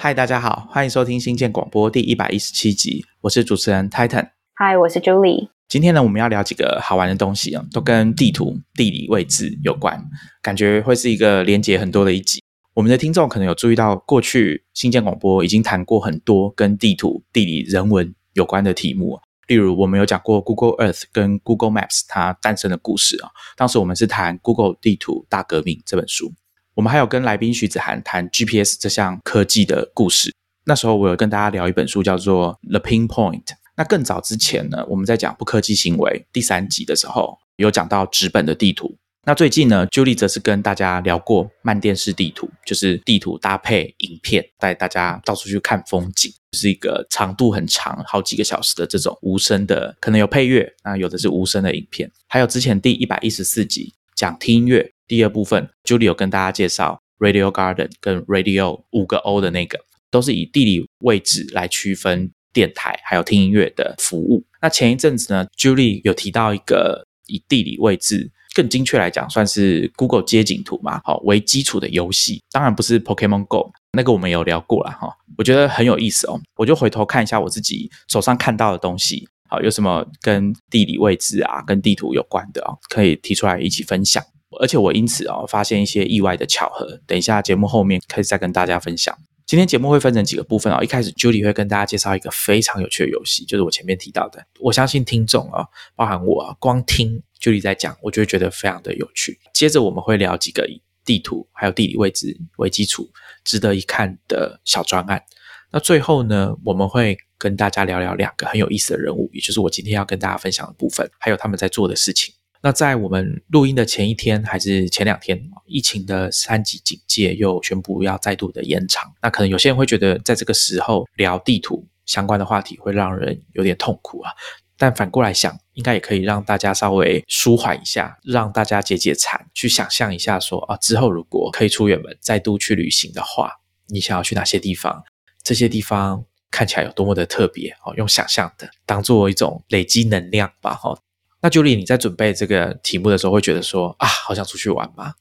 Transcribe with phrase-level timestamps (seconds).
[0.00, 4.30] 嗨，大家好，欢迎收听新建广播第一百一十七集，我是主持人 Titan。
[4.54, 5.48] 嗨，我是 Julie。
[5.66, 10.00] 今天呢，我们要聊几个好玩的东西啊，都跟地图、地理位置有关，
[10.40, 12.40] 感觉会是一个连接很多的一集。
[12.74, 19.18] 我们的听众可能有注意到，过去新建广播已经谈过很多跟地图、地理、人文有关的题目，
[19.48, 23.30] 例如我们有讲过 Google Earth 跟 Google Maps 它诞生的故事啊。
[23.56, 26.32] 当时我们是谈 Google 地图大革命这本书。
[26.78, 30.32] 我们还有跟来宾徐子涵谈 GPS 这项科技的故事。
[30.64, 33.44] 那时候我有跟大家聊一本书，叫做《The Pinpoint》。
[33.76, 38.96] 那更早之前呢，我们在讲不科技行为第三集的时候，有讲到纸本的地图。
[39.26, 52.08] 那最近呢，Julie 则是跟大家聊过慢电视地图，就是地图搭配影片，带大家到处去看风景，是一个长度很长，好几个小时的这种无声的，可能有配乐，那有的是无声的影片。
[52.28, 54.92] 还有之前第一百一十四集讲听音乐。
[55.08, 64.44] 第二部分，Julie 有跟大家介绍 Radio Garden 跟 Radio 五个 O 的那个，都是以地理位置来区分电台还有听音乐的服务。
[64.60, 84.22] 那前一阵子呢，Julie 有提到一个以地理位置更精确来讲，算是 Google 街景图嘛，好为基础的游戏，当然不是 Pokemon Go，那个我们有聊过了哈，我觉得很有意思哦，我就回头看一下我自己手上看到的东西，好有什么跟地理位置啊、跟地图有关的啊，可以提出来一起分享。
[84.60, 89.16] 而且我因此哦发现一些意外的巧合，等一下节目后面可以再跟大家分享。
[89.46, 94.46] 今天节目会分成几个部分哦，一开始 Julie 会跟大家介绍一个非常有趣的游戏，就是我前面提到的。
[94.60, 95.64] 我相信听众啊，
[95.96, 99.38] 包含我啊，光听 Julie 在讲，我就会觉得非常的有趣。
[99.54, 103.08] 接着我们会聊几个以地图还有地理位置为基础，
[103.42, 105.22] 值得一看的小专案。
[105.70, 112.34] 那最后呢，我们会跟大家聊聊两个很有意思的人物，也就是我今天要跟大家分享的部分，还有他们在做的事情。
[112.60, 119.12] 那在我们录音的前一天还是前两天，疫情的三级警戒又宣布要再度的延长。
[119.22, 124.32] 那可能有些人会觉得，在这个时候聊地图相关的话题会让人有点痛苦啊。
[124.76, 133.52] 但反过来想，应该也可以让大家稍微舒缓一下，让大家解解馋，去想象一下说啊，之后如果可以出远门，再度去旅行的话，
[133.86, 135.04] 你想要去哪些地方？
[135.42, 140.98] 这些地方看起来有多么的特别哦，用想象的当做一种累积能量吧，哈。
[141.40, 145.14] 那 Julie，你在准备这个题目的时候，会觉得说啊，好想出去玩吗？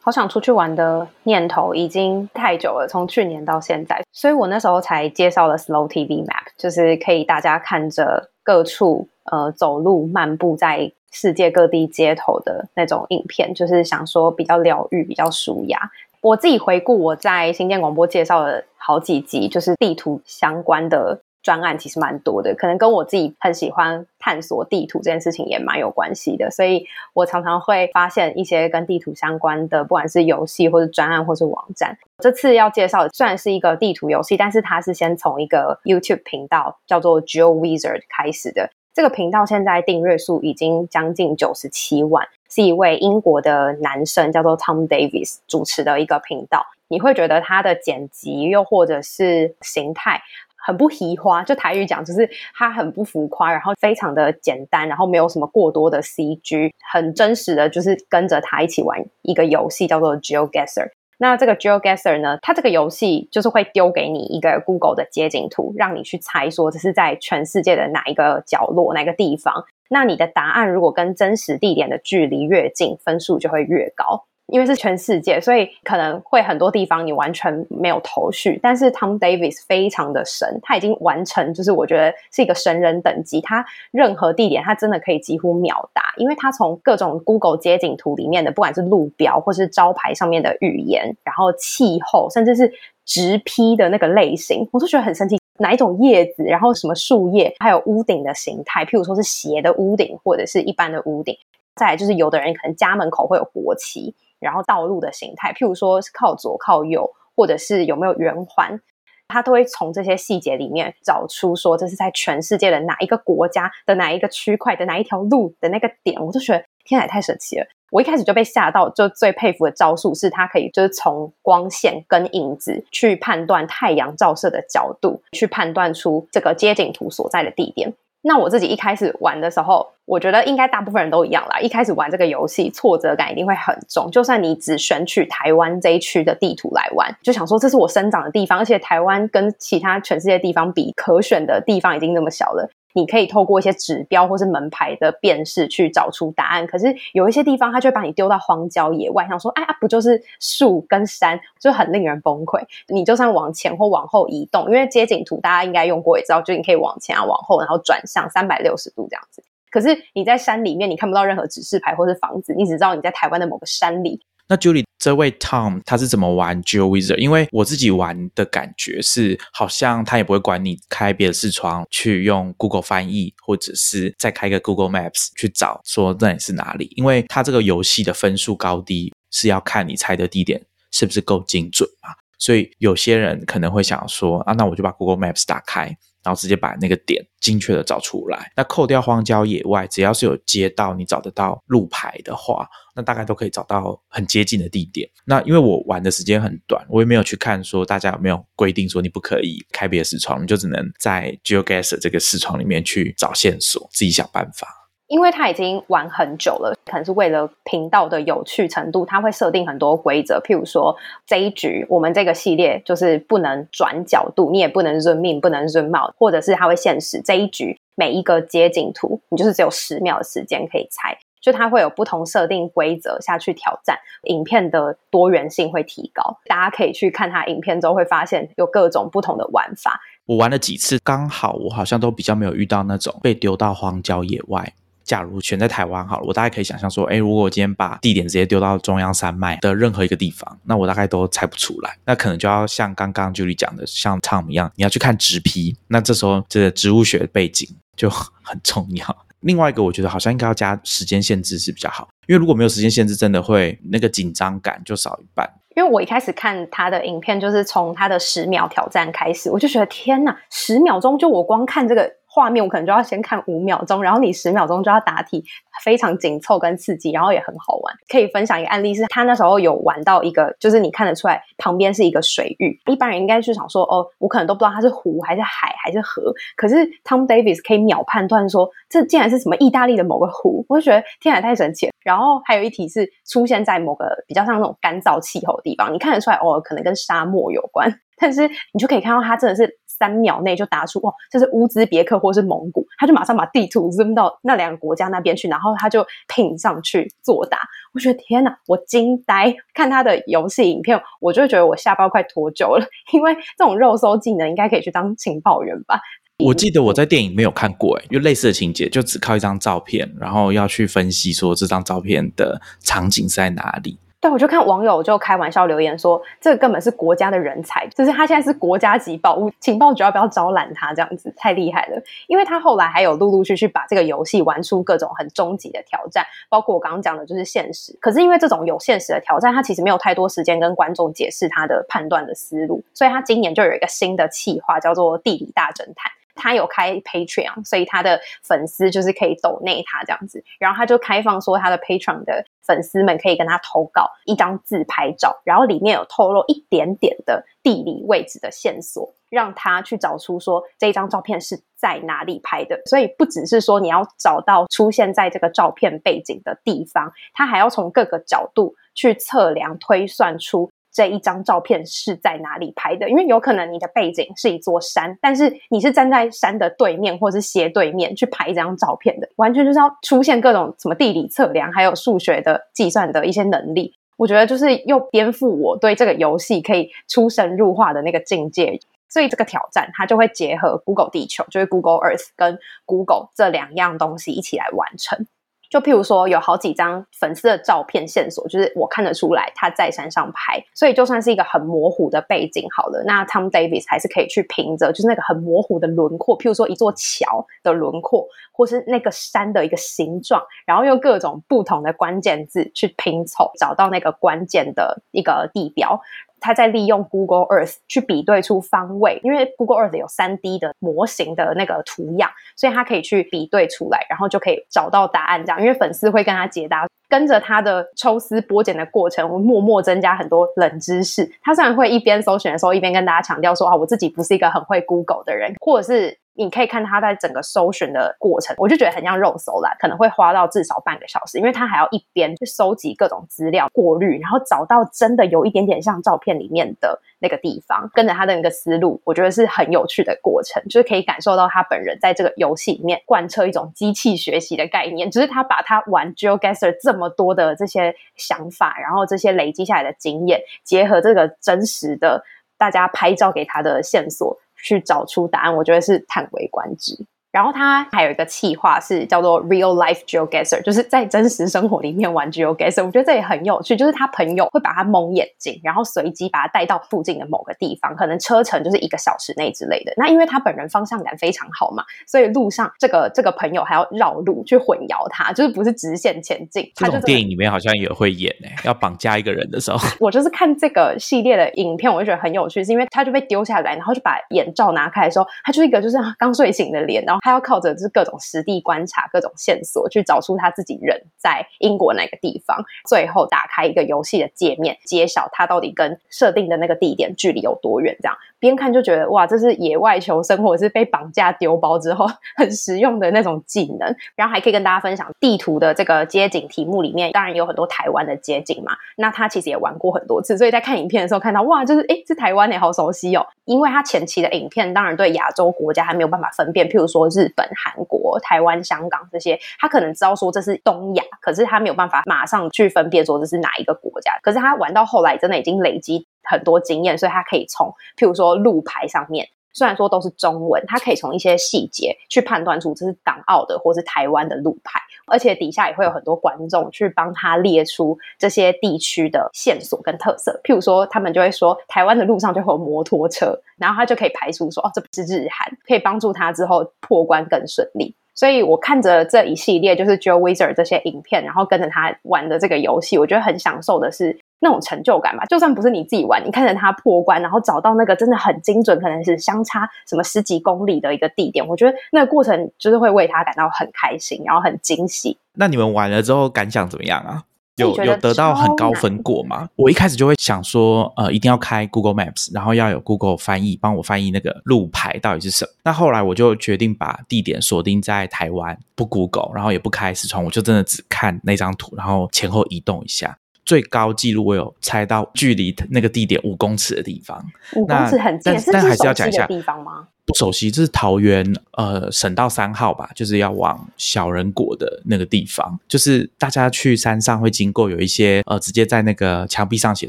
[0.00, 15.90] 好想出去玩的念头已经太久了，从去年到现在，所以我那时候才介绍了 Slow TV Map，就是可以大家看着各处呃走路漫步在世界各地街头的那种影片，就是想说比较疗愈、比较舒压。
[16.20, 21.20] 我自己回顾我在新建广播介绍了好几集，就是地图相关的。
[21.48, 31.96] 专案其实蛮多的，可能跟我自己很喜欢探索地图这件事情也蛮有关系的，所以我常常会发现一些跟地图相关的，不管是游戏或者专案或是网站。
[32.18, 38.68] 这次要介绍虽然是一个地图游戏，但是它是先从一个 YouTube 频道叫做 Geo Wizard 开始的。
[38.92, 46.66] 这个频道现在订阅数已经将近九十七万，是一位英国的男生叫做 Tom Davis 主持的一个频道。
[46.90, 50.20] 你会觉得他的剪辑又或者是形态。
[50.66, 60.90] 很不奇花，就台语讲，就是它很不浮夸，然后非常的简单，然后没有什么过多的 CG，很真实的就是跟着他一起玩一个游戏，叫做 GeoGuessr。
[61.20, 69.64] 那这个 GeoGuessr 呢，它这个游戏就是会丢给你一个 Google 的街景图，让你去猜说这是在全世界的哪一个角落、哪个地方。
[69.90, 74.26] 那你的答案如果跟真实地点的距离越近，分数就会越高。
[74.48, 78.58] 因为是全世界，所以可能会很多地方你完全没有头绪。
[78.62, 83.40] 但是 Tom Davis 非常的神，他已经完成，就是我觉得是一个神人等级。
[83.40, 92.72] 他任何地点，他真的可以几乎秒答，因为他从各种 Google 街景图里面的，不管是路标或是招牌上面的语言，然后气候，甚至是
[93.04, 95.38] 直批的那个类型，我都觉得很神奇。
[95.60, 101.36] 哪一种叶子，然后什么树叶，还有屋顶的形态，譬如说是斜的屋顶，或者是一般的屋顶。
[101.74, 104.14] 再来就是有的人可能家门口会有国旗。
[104.40, 108.80] 然后道路的形态，譬如说是靠左靠右，或者是有没有圆环，
[109.28, 117.66] 他都会从这些细节里面找出说这是在全世界的哪一个国家的哪一个区块的哪一条路的那个点，我都觉得天也太神奇了。
[117.90, 127.94] 我一开始就被吓到，就最佩服的招数是他可以就是从光线跟影子去判断太阳照射的角度，去判断出这个街景图所在的地点。
[128.22, 131.60] 那我自己一开始玩的时候，我觉得应该大部分人都一样啦。
[131.60, 134.10] 一开始玩这个游戏，挫折感一定会很重。
[134.10, 142.68] 就算你只选取台湾这一区的地图来玩，就想说这是我生长的地方，而且台湾跟其他全世界地方比，可选的地方已经那么小了。
[142.98, 146.66] 你可以透过一些指标或是门牌的辨识去找出答案。
[146.66, 152.60] 可是有一些地方，它就会把你丢到荒郊野外，想说，哎呀，不就是树跟山，就很令人崩溃。
[152.88, 159.44] 你就算往前或往后移动，因为街景图大家应该用过也知道，就你可以往前啊、往后，然后转向三百六十度这样子。
[159.70, 164.20] 可是你在山里面，你看不到任何指示牌或是房子，你只知道你在台湾的某个山里。
[164.48, 167.18] 那 Julie 这位 Tom 他是怎么玩 GeoWizard？
[167.18, 176.90] 因为我自己玩的感觉是，好像他也不会管你开别的视窗去用 Google 翻译，或者是再开个 Google Maps 去找说那里是哪里。
[176.96, 182.14] 因为他这个游戏的分数高低是要看你猜的地点是不是够精准嘛。
[182.38, 185.96] 所以有些人可能会想说啊，那我就把 Google Maps 打开。
[186.28, 188.52] 然后直接把那个点精确的找出来。
[188.54, 195.08] 那扣掉荒郊野外，只要是有街道，你找得到路牌的话，那大概都可以找到很接近的地点。
[195.24, 204.77] 那因为我玩的时间很短，我也没有去看说大家有没有规定说你不可以开别的视窗，你就只能在 GeoGuess 这个视窗里面去找线索，自己想办法。
[205.08, 210.38] 因为他已经玩很久了，可能是为了频道的有趣程度，他会设定很多规则。
[210.44, 210.94] 譬如说，
[211.26, 221.18] 这一局我们这个系列就是不能转角度，你也不能 zoom in，不能 zoom out，或者是他会限时这一局每一个街景图，你就是只有十秒的时间可以猜。
[221.40, 226.36] 就它会有不同设定规则下去挑战，影片的多元性会提高。
[226.46, 230.00] 大家可以去看他影片之后，会发现有各种不同的玩法。
[230.26, 234.74] 我玩了几次，刚好我好像都比较没有遇到那种被丢到荒郊野外。
[235.08, 241.96] 假如选在台湾好了，我大概可以想象说，哎，如果我今天把地点直接丢到中央山脉的任何一个地方，那我大概都猜不出来。
[242.04, 245.74] 那可能就要像刚刚 Julie 讲的，像 Tom 一样，你要去看植批。
[245.86, 247.66] 那这时候这个植物学背景
[247.96, 249.16] 就很重要。
[249.40, 255.48] 另外一个，我觉得好像应该要加时间限制是比较好，因为如果没有时间限制，真的会那个紧张感就少一半。
[255.74, 262.18] 因为我一开始看他的影片，就是从他的十秒挑战开始，我就觉得天哪，十秒钟就我光看这个。
[262.38, 265.44] 画面我可能就要先看五秒钟，然后你十秒钟就要答题，
[265.82, 267.92] 非常紧凑跟刺激，然后也很好玩。
[268.08, 281.90] 可以分享一个案例，是他那时候有玩到一个，就是你看得出来旁边是一个水域，一般人应该是想说，哦，我可能都不知道它是湖还是海还是河，可是 Tom Davis 可以秒判断说，这竟然是什么意大利的某个湖，我就觉得天哪，太神奇。
[282.04, 289.76] 然后还有一题是出现在某个比较像那种干燥气候的地方，你看得出来，哦，可能跟沙漠有关，但是你就可以看到它真的是。
[289.98, 297.58] 三秒内就答出哦，这是乌兹别克或是蒙古，他就马上把地图 zoom 到那两个国家那边去，然后他就拼上去作答。
[297.92, 299.54] 我觉得天哪，我惊呆！
[299.74, 306.00] 看他的游戏影片，我就觉得我下巴快脱臼了，因为这种肉搜技能应该可以去当情报员吧？
[306.44, 313.98] 我记得我在电影没有看过，哎，就类似的情节就只靠一张照片，然后要去分析说这张照片的场景是在哪里。
[314.20, 320.92] 对，我就看网友就开玩笑留言说，这个根本是国家的人才，就是他现在是国家级宝物，情报局要不要招揽他？
[320.92, 327.96] 这样子太厉害了，因为他后来还有陆陆续续把这个游戏玩出各种很终极的挑战，包括我刚刚讲的就是现实。
[328.00, 336.10] 可是因为这种有现实的挑战，他其实没有太多时间跟观众解释他的判断的思路，所以他今年就有一个新的企划，叫做地理大侦探。
[336.38, 352.80] 他有开 Patreon，所以他的粉丝就是可以抖内他这样子，然后他就开放说他的 Patreon 的粉丝们可以跟他投稿一张自拍照，然后里面有透露一点点的地理位置的线索，让他去找出说这张照片是在哪里拍的。
[352.86, 360.70] 所以不只是说你要找到出现在这个照片背景的地方，他还要从各个角度去测量推算出。
[360.98, 363.08] 这一张照片是在哪里拍的？
[363.08, 373.94] 因为有可能你的背景是一座山，但是你是站在山的对面或是斜对面去拍一张照片的，完全就是要出现各种什么地理测量，还有数学的计算的一些能力。
[374.16, 378.80] 我觉得就是又颠覆我对这个游戏可以出神入化的那个境界。
[379.08, 385.24] 所以这个挑战它就会结合 Google 地球，就是 Google Earth 跟 Google 这两样东西一起来完成。
[385.68, 398.26] 就譬如说，有好几张粉丝的照片线索，就是我看得出来他在山上拍，所以就算是一个很模糊的背景好了，那 Tom Davis 还是可以去凭着就是那个很模糊的轮廓，譬如说一座桥的轮廓，
[398.58, 406.00] 或是那个山的一个形状，然后用各种不同的关键字去拼凑，找到那个关键的一个地标。
[406.40, 415.44] 他在利用 Google Earth 去比对出方位，因为 Google Earth 有三 D 的模型的那个图样，所以他可以去比对出来，然后就可以找到答案。
[415.44, 421.28] 这样，因为粉丝会跟他解答，跟着他的抽丝剥茧的过程，我默默增加很多冷知识。
[421.42, 426.18] 他虽然会一边搜寻的时候，一边跟大家强调说啊，我自己不是一个很会 Google 的人，或者是。
[426.38, 452.22] 你可以看他在整个搜寻的过程，我就觉得很像肉搜啦，可能会花到至少半个小时，因为他还要一边去收集各种资料、过滤，然后找到真的有一点点像照片里面的那个地方，跟着他的那个思路，我觉得是很有趣的过程，就是可以感受到他本人在这个游戏里面贯彻一种机器学习的概念，只是他把他玩 g e o g a s e r 这么多的这些想法，然后这些累积下来的经验，结合这个真实的
[452.56, 454.38] 大家拍照给他的线索。
[454.62, 457.06] 去找出答案，我觉得是叹为观止。
[457.30, 462.84] 然后他还有一个企划是叫做 Real Life GeoGuessr，就是在真实生活里面玩 GeoGuessr。
[462.84, 469.92] 我觉得这也很有趣，就是他朋友会把他蒙眼睛，然后随机把他带到附近的某个地方，可能车程就是一个小时内之类的。
[469.98, 476.72] 那因为他本人方向感非常好嘛，所以路上这个这个朋友还要绕路去混淆他，就是不是直线前进。
[476.74, 487.17] 这种电影里面好像也会演诶，要绑架一个人的时候， 我就是看这个系列的影片，我就觉得很有趣，是因为他就被丢下来，然后就把眼罩拿开的时候，他就一个就是刚睡醒的脸，然后。
[487.20, 492.64] 他要靠着就是各种实地观察、各种线索，去找出他自己人在英国哪个地方。
[492.88, 497.96] 最后打开一个游戏的界面，揭晓他到底跟设定的那个地点距离有多远。
[498.00, 502.06] 这样边看就觉得哇，这是野外求生或者是被绑架丢包之后
[502.36, 503.94] 很实用的那种技能。
[504.14, 508.72] 然后还可以跟大家分享地图的这个街景题目里面，当然有很多台湾的街景嘛。
[508.96, 513.26] 那他其实也玩过很多次，所以在看影片的时候看到哇，就是哎，这台湾哎，好熟悉哦。
[513.44, 517.07] 因为他前期的影片当然对亚洲国家还没有办法分辨，譬如说。
[517.08, 524.12] 日本、韩国、台湾、香港这些，他可能知道说这是东亚，可是他没有办法马上去分辨说这是哪一个国家。
[524.22, 534.80] 可是他玩到后来，真的已经累积很多经验，所以他可以从譬如说路牌上面，虽然说都是中文，他可以从一些细节去判断出这是港澳的或是台湾的路牌。
[535.10, 547.94] 而且底下也会有很多观众去帮他列出这些地区的线索跟特色，譬如说他们就会说台湾的路上就会有摩托车，然后他就可以排除说哦这不是日韩，可以帮助他之后破关更顺利。
[548.14, 554.18] 所以我看着这一系列就是 Joe Wizard 这些影片，然后跟着他玩的这个游戏，我觉得很享受的是。
[554.40, 565.16] 那种成就感吧，就算不是你自己玩，你看着他破关，然后找到那个真的很精准，可能是相差什么十几公里的一个地点，我觉得那个过程就是会为他感到很开心，然后很惊喜。
[565.34, 567.24] 那你们玩了之后感想怎么样啊？
[567.56, 569.48] 有有得到很高分过吗？
[569.56, 575.50] 我一开始就会想说，呃，一定要开 Google Maps，然后要有 Google 翻译帮我翻译那个路牌到底是什么。
[575.64, 583.18] 那后来我就决定把地点锁定在台湾，不 Google，然后也不开视窗，我就真的只看那张图，然后前后移动一下。
[583.48, 587.18] 最高纪录我有猜到距离那个地点五公尺的地方，
[587.56, 589.88] 五公尺很近，但还是要讲一下地方吗？
[590.04, 599.88] 不熟悉，这是桃园呃省道三号吧，就是要往小人国的那个地方，就是大家去山上会经过有一些呃直接在那个墙壁上写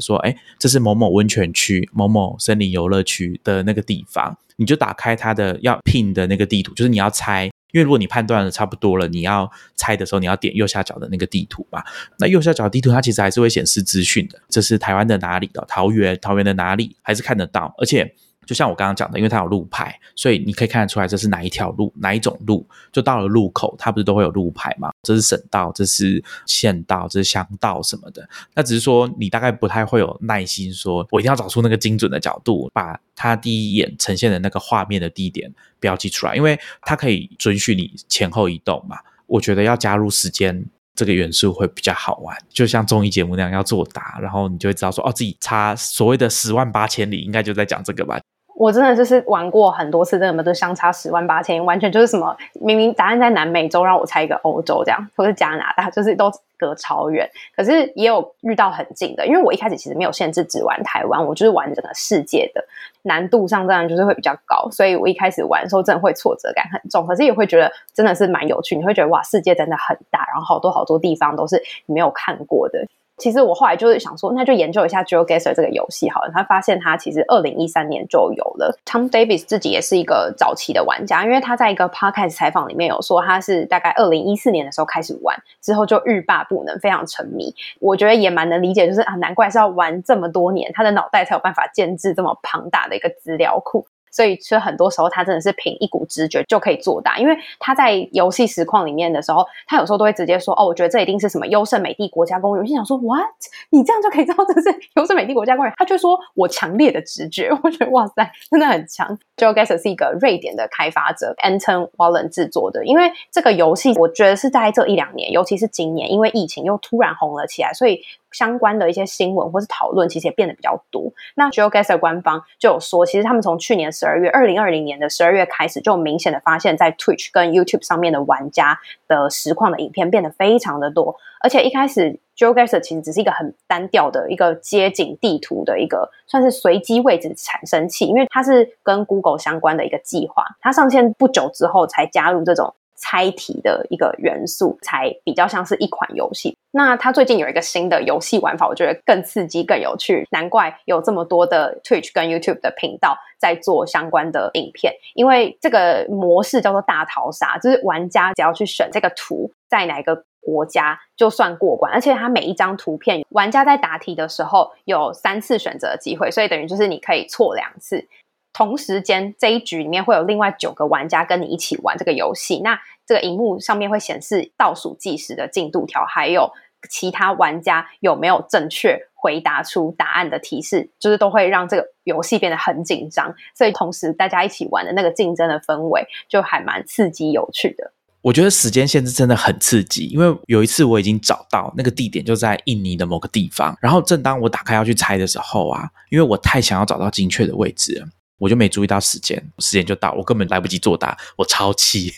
[0.00, 7.50] 说，哎，这是某某温泉区、某某森林游乐区的那个地方，你就打开它的要拼的那个地图，就是你要猜。
[7.72, 11.82] 因为如果你判断的差不多了，你要猜的时候，你要点右下角的那个地图嘛。
[12.18, 18.14] 那右下角地图它其实还是会显示资讯的，这是台湾的哪里的桃园，桃园的哪里还是看得到，而且。
[18.50, 22.66] 就像我刚刚讲的，因为它有路牌，所以你可以看得出来这是哪一条路，哪一种路。
[22.90, 24.90] 就到了路口，它不是都会有路牌吗？
[25.04, 28.28] 这是省道，这是县道，这是乡道什么的。
[28.52, 38.98] 那只是说你大概不太会有耐心，说我一定要找出那个精准的角度，把它第一眼呈现的那个画面的地点标记出来，因为它可以准许你前后移动嘛。
[39.26, 40.66] 我觉得要加入时间
[40.96, 48.18] 这个元素会比较好玩，就像综艺节目那样要作答，然后你就会知道说哦，自己差所谓的十万八千里，应该就在讲这个吧。
[48.56, 57.28] 我真的就是玩过很多次，真的都相差十万八千，完全就是什么明明答案在南美洲，让我猜一个欧洲这样，或是加拿大，就是都隔超远。
[57.56, 62.62] 可是也有遇到很近的，因为我一开始其实没有限制只玩台湾，我就是玩整个世界的
[63.02, 72.86] 难度上当然就是会比较高，所以我一开始玩的时候真的会挫折感很重，可是也会觉得真的是蛮有趣，你会觉得哇，世界真的很大，然后好多好多地方都是你没有看过的。
[73.20, 76.30] 其实我后来就是想说，那就研究一下 GeoGuessr 这个游戏好了。
[76.32, 78.74] 他发现他其实二零一三年就有了。
[78.86, 87.54] Tom Davis 自己也是一个早期的玩家，因为他在一个 podcast 采访里面有说，他是大概二零一四年的时候开始玩，之后就欲罢不能，非常沉迷。
[87.78, 93.86] 我觉得也蛮能理解，就是啊，难怪是要玩这么多年，他的脑袋才有办法建制这么庞大的一个资料库。
[94.10, 103.24] 所以，其实很多时候他真的是凭一股直觉就可以做大，因为他在游戏实况里面的时候，他有时候都会直接说：“哦，我觉得这一定是什么优胜美地国家公园。”我心想说：“What？
[103.70, 107.50] 你这样就可以知道这是 优胜美地国家公园？”他就说：“我强烈的直觉。
[107.62, 109.18] ”我觉得哇塞，真的很强。
[109.36, 118.02] GeoGuessr 是一个瑞典的开发者 Anton Wallen 制作的，因为这个游戏我觉得是在这一两年，尤其是今年，因为疫情又突然红了起来，所以
[118.32, 121.12] 相关的一些新闻或是讨论，其实也变得比较多。
[121.34, 142.74] 那 GeoGuessr 官方就有说，其实他们从去年十二月，二零二零年的十二月开始，就明显的发现，在 Twitch 跟 YouTube 上面的玩家的实况的影片变得非常的多，而且一开始 GeoGuessr 其实只是一个很单调的一个街景地图的一个算是随机位置产生器，因为它是跟 Google 相关的一个计划，它上线不久之后才加入这种。
[143.00, 146.56] 猜题的一个元素，才比较像是一款游戏。
[146.70, 150.24] 那它最近有一个新的游戏玩法，我觉得更刺激、更有趣。
[150.30, 168.06] 难怪有这么多的 Twitch 跟 YouTube 的频道在做相关的影片，因为这个模式叫做大逃杀，就是玩家只要去选这个图在哪个国家就算过关，而且它每一张图片，玩家在答题的时候有三次选择机会，所以等于就是你可以错两次。
[168.52, 176.50] 同时间这一局里面会有另外九个玩家跟你一起玩这个游戏，那这个荧幕上面会显示倒数计时的进度条，还有
[176.88, 183.34] 其他玩家有没有正确回答出答案的提示，就是都会让这个游戏变得很紧张。
[183.54, 187.92] 所以同时大家一起玩的那个竞争的氛围就还蛮刺激有趣的。
[188.22, 198.06] 我觉得时间限制真的很刺激，因为有一次我已经找到那个地点就在印尼的某个地方，然后正当我打开要去猜的时候啊，因为我太想要找到精确的位置了。
[198.40, 202.10] 我就没注意到时间，时间就到，我根本来不及作答，我超气。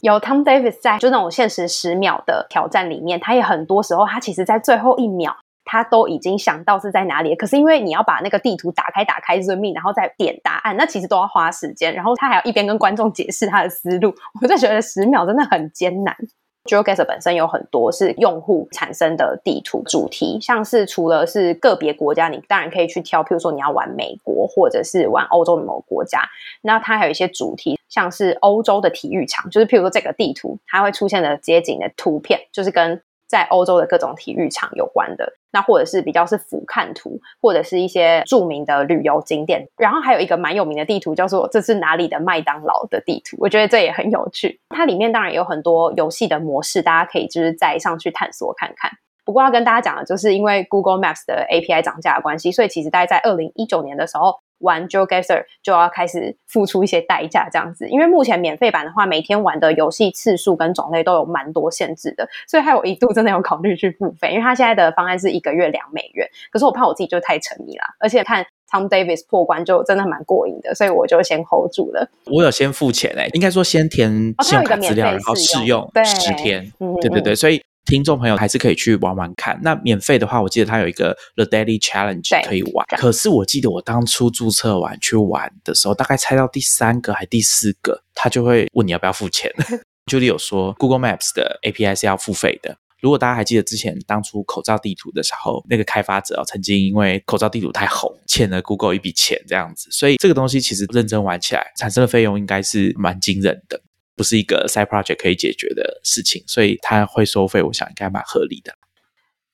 [0.00, 7.34] 有 Tom Davis 在，就那种限时十秒的挑战里面，他也很多时候，他其实在最后一秒，他都已经想到是在哪里。
[7.34, 11.92] 可是因为你要把那个地图打开，打开 Zoom，然后再点答案，那其实都要花时间。
[11.94, 16.16] 然后他还要一边跟观众解释他的思路，我就觉得十秒真的很艰难。
[16.68, 26.20] J o g a s 本身有很多是用户产生的地图主题，像是除了是个别国家，你当然可以去挑，譬如说你要玩美国或者是玩欧洲的某个国家，
[26.60, 33.00] 那它还有一些主题，像是欧洲的体育场，就是譬如说这个地图它会出现的街景的图片，就是跟。
[33.28, 44.58] 在欧洲的各种体育场有关的，那或者是比较是俯瞰图，或者是一些著名的旅游景点，然后还有一个蛮有名的地图，叫做这是哪里的麦当劳的地图，我觉得这也很有趣。
[44.70, 48.90] 它里面当然有很多游戏的模式，大家可以就是再上去探索看看。
[49.24, 54.34] 不过要跟大家讲的，就是因为 Google Maps 的 API 涨价的关系，所以其实大概在二零一九年的时候。
[54.58, 72.08] 玩 GeoGuessr 就要开始付出一些代价，这样子，因为目前免费版的话，每天玩的游戏次数跟种类都有蛮多限制的，所以还有一度真的有考虑去付费，因为他现在的方案是一个月两美元，可是我怕我自己就太沉迷了，而且看 Tom Davis 破关就真的蛮过瘾的，所以我就先 hold 住了。
[72.26, 77.62] 我有先付钱诶，应该说先填信用卡资料，然后试用十天，对对对，所以。
[77.88, 79.58] 听众朋友还是可以去玩玩看。
[79.62, 82.86] 那免费的话，我记得它有一个 The Daily Challenge 可以玩。
[82.98, 89.50] 可是我记得我当初注册完去玩的时候，大概猜到第三个还第四个，他就会问你要不要付钱。
[90.04, 92.76] Julie 有说 Google Maps 的 API 是要付费的。
[93.00, 99.88] 如果大家还记得之前当初口罩地图的时候，那个开发者哦曾经因为口罩地图太红，欠了 Google 一笔钱这样子。
[99.90, 103.80] 所以这个东西其实认真玩起来，产生的费用应该是蛮惊人的。
[104.18, 108.74] 不是一个 side project 可以解决的事情，所以他会收费，我想应该蛮合理的。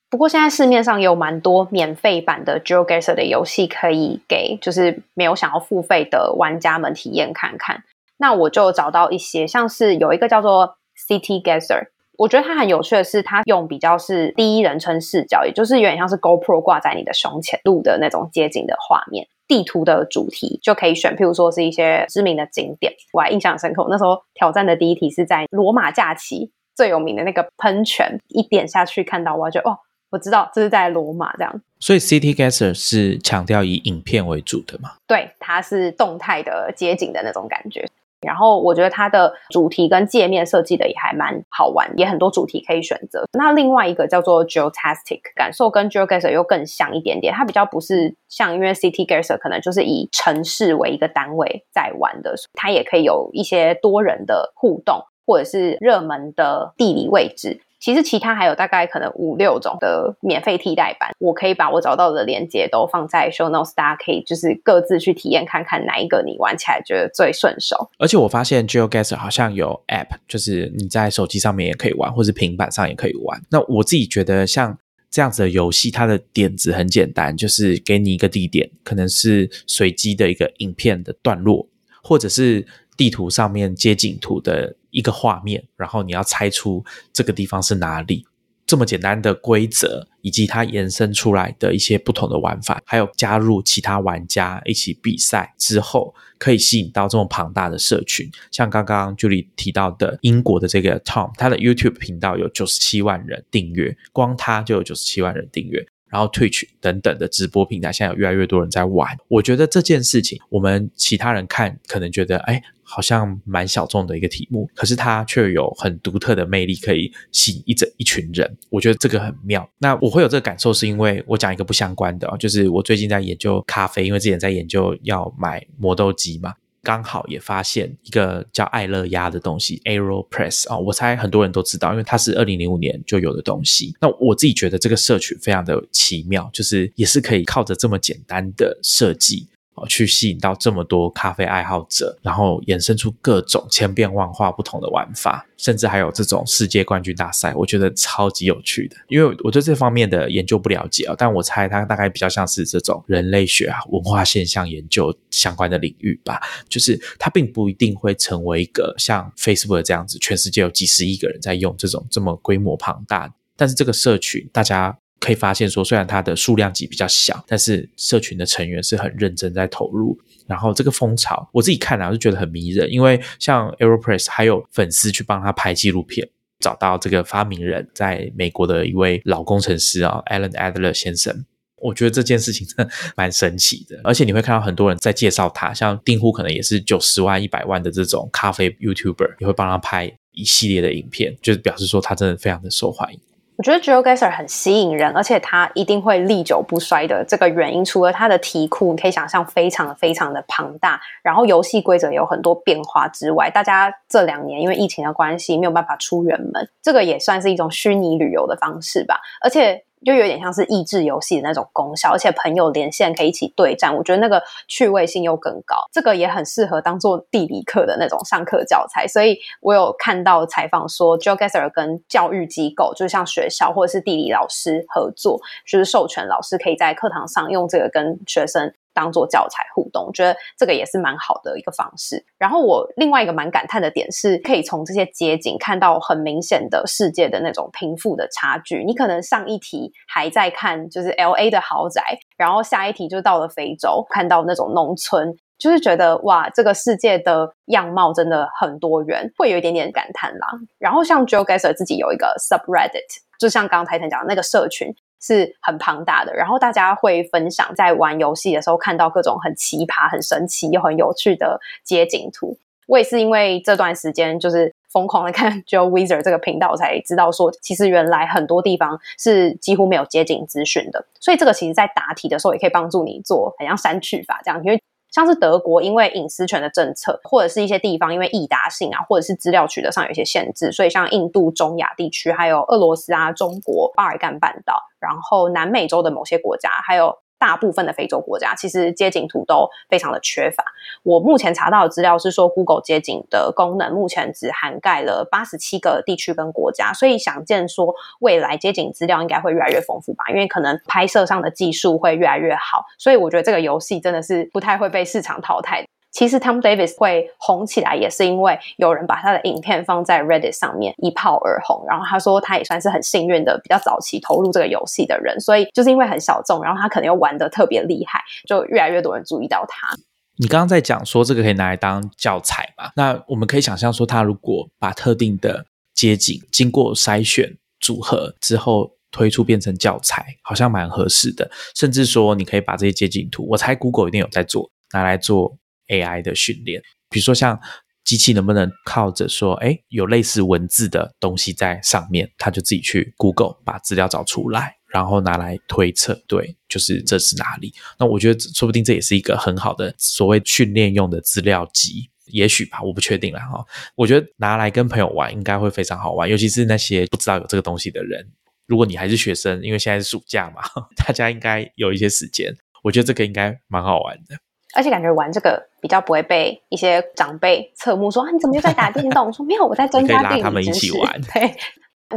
[0.09, 7.85] 不过现在市面上有蛮多免费版的 GeoGuessr 的游戏可以给，就是没有想要付费的玩家们体验看看。
[8.17, 19.27] 那我就找到一些，像是有一个叫做 City g a s e r 我觉得它很有趣的是，它用比较是第一人称视角，也就是有点像是 GoPro 挂在你的胸前录的那种街景的画面。
[19.47, 23.87] 地图的主题就可以选，譬如说是一些知名的景点，我还印象深刻。
[23.91, 29.79] 那时候挑战的第一题是在罗马假期最有名的那个喷泉，一点下去看到，我就哦，
[30.11, 31.61] 我知道这是在罗马这样。
[31.79, 34.93] 所以 City Guesser 是强调以影片为主的嘛？
[35.07, 37.87] 对，它是动态的街景的那种感觉。
[38.25, 43.25] 然后我觉得它的主题跟界面设计的也还蛮好玩，也很多主题可以选择。
[43.33, 57.61] 那另外一个叫做 Geotastic，感受跟 Geogazer 又更像一点点，它比较不是像因为 City Guesser 可能就是以城市为一个单位在玩的，它也可以有一些多人的互动，或者是热门的地理位置。
[57.85, 67.91] 其实其他还有大概可能五六种的免费替代版，我可以把我找到的链接都放在 show notes，大家可以就是各自去体验看看哪一个你玩起来觉得最顺手。
[67.99, 73.39] 而且我发现 GeoGuessr 好像有 app，就是你在手机上面也可以玩，或者平板上也可以玩。
[73.51, 74.79] 那我自己觉得像
[75.11, 81.69] 这样子的游戏，它的点子很简单，就是给你一个地点，可能是随机的一个影片的段落，
[82.03, 82.67] 或者是
[82.97, 84.75] 地图上面街景图的。
[84.95, 88.25] 一个画面，然后你要猜出这个地方是哪里。
[88.67, 98.27] 这么简单的规则，以及它延伸出来的一些不同的玩法，还有加入其他玩家一起比赛之后，可以吸引到这么庞大的社群。
[98.51, 105.87] 像刚刚 Julie 提到的英国的这个 Tom，他的 YouTube 频道有九十七万人订阅，光他就有九十七万人订阅。
[106.09, 109.15] 然后 Twitch 等等的直播平台，现在有越来越多人在玩。
[109.27, 112.63] 我觉得这件事情，我们其他人看可能觉得，哎，
[112.95, 118.57] 好像蛮小众的一个题目，可是它却有很独特的魅力，可以吸引一整一群人。
[118.71, 119.69] 我觉得这个很妙。
[119.79, 126.55] 那我会有这个感受，是因为我讲一个不相关的，就是我最近在研究咖啡，因为之前在研究要买磨豆机嘛。
[126.85, 133.97] 刚好也发现一个叫爱乐压的东西，Aeropress 啊，我猜很多人都知道，因为它是二零零五年就有的东西。
[134.03, 139.49] 那我自己觉得这个社群非常的奇妙，就是也是可以靠着这么简单的设计。
[139.75, 148.97] 哦，去吸引到这么多咖啡爱好者，然后衍生出各种千变万化不同的玩法，甚至还有这种世界冠军大赛，我觉得超级有趣的。
[149.09, 156.41] 因为我对这方面的研究不了解啊，但我猜它大概比较像是这种人类学啊、文化现象研究相关的领域吧。
[156.69, 164.97] 就是它并不一定会成为一个像 Facebook 这样子，全世界有几十亿个人在用这种这么规模庞大，但是这个社群大家。
[165.21, 170.19] 可以发现说，虽然它的数量级比较小，但是社群的成员是很认真在投入。
[170.47, 172.91] 然后这个风潮，我自己看啊，就觉得很迷人。
[172.93, 176.29] 因为像 Aeropress 还有粉丝去帮他拍纪录片，
[176.61, 181.47] 找到这个发明人在美国的一位老工程师啊，Alan Adler 先生。
[181.77, 183.99] 我觉得这件事情真的蛮神奇的。
[184.05, 193.21] 而且你会看到很多人在介绍他，像订户可能也是九十万、一百万的这种咖啡 YouTuber，也会帮他拍一系列的影片，就是表示说他真的非常的受欢迎。
[193.57, 197.25] 我觉得 Joe Gasser 很吸引人，而且他一定会历久不衰的。
[197.25, 209.85] 这个原因，除了他的题库，你可以想象非常非常的庞大，然后游戏规则有很多变化之外，大家这两年因为疫情的关系没有办法出远门，这个也算是一种虚拟旅游的方式吧，而且。
[210.05, 215.77] 就有点像是益智游戏的那种功效，而且朋友连线可以一起对战，我觉得那个趣味性又更高。
[215.93, 219.07] 这个也很适合当做地理课的那种上课教材。
[219.09, 228.75] 所以我有看到采访说，Joe Gasser 跟教育机构，就像学校或者是地理老师合作，就是授权老师可以在课堂上用这个跟学生。
[228.95, 232.25] 当做教材互动，我觉得这个也是蛮好的一个方式。
[232.39, 238.85] 然后我另外一个蛮感叹的点是，可以从这些街景看到很明显的世界的那种贫富的差距。
[238.85, 250.49] 你可能上一题还在看就是 L A 的豪宅，然后下一题就到了非洲，看到那种农村，就是觉得哇，这个世界的样貌真的很多元，会有一点点感叹啦。
[250.79, 254.95] 然后像 Joe Gasser 自己有一个 Subreddit，就像刚刚台 n 讲的那个社群。
[255.27, 262.59] 是很庞大的，然后大家会分享在玩游戏的时候看到各种很奇葩、很神奇又很有趣的街景图。
[262.87, 271.07] 我也是因为这段时间就是疯狂的看 Joe Wizard 这个频道，才知道说其实原来很多地方是几乎没有街景资讯的。
[271.19, 274.79] 所以这个其实在答题的时候也可以帮助你做很像删去法这样，因为。
[275.15, 287.17] 像是德国，因为隐私权的政策，或者是一些地方因为易达性啊，或者是资料取得上有一些限制，所以像印度、中亚地区，还有俄罗斯啊、中国、巴尔干半岛，然后南美洲的某些国家，还有。
[287.39, 290.65] 大部分的非洲国家其实街景图都非常的缺乏。
[291.03, 305.85] 我目前查到的资料是说，Google 街景的功能目前只涵盖了八十七个地区跟国家，所以想见说未来街景资料应该会越来越丰富吧，因为可能拍摄上的技术会越来越好，所以我觉得这个游戏真的是不太会被市场淘汰。
[306.15, 311.85] 其实 Tom Davis 会红起来，也是因为有人把他的影片放在 Reddit 上面一炮而红。
[311.89, 319.89] 然后他说他也算是很幸运的，比较早期投入这个游戏的人，所以就是因为很小众，然后他可能又玩的特别厉害，就越来越多人注意到他。
[320.37, 322.93] 你刚刚在讲说这个可以拿来当教材嘛？
[322.95, 331.51] 那我们可以想象说，他如果把特定的街景经过筛选组合之后推出变成教材，好像蛮合适的。
[331.75, 335.57] 甚至说你可以把这些街景图，我猜 Google 一定有在做，拿来做。
[335.89, 337.59] AI 的训练，比如说像
[338.05, 347.73] 机器能不能靠着说，哎，有类似文字的东西在上面，它就自己去 Google 把资料找出来，然后拿来推测，对，就是这是哪里？
[347.99, 353.65] 那我觉得说不定这也是一个很好的所谓训练用的资料集，也许吧，我不确定了哈。
[353.95, 358.27] 我觉得拿来跟朋友玩应该会非常好玩，尤其是那些不知道有这个东西的人。
[358.67, 360.63] 如果你还是学生，因为现在是暑假嘛，
[360.97, 364.37] 大家应该有一些时间，我觉得这个应该蛮好玩的。
[364.75, 369.27] 而且感觉玩这个比较不会被一些长辈侧目，说啊你怎么又在打电动？
[369.27, 370.93] 我说没有，我在增加地理知识。
[371.35, 371.55] 对，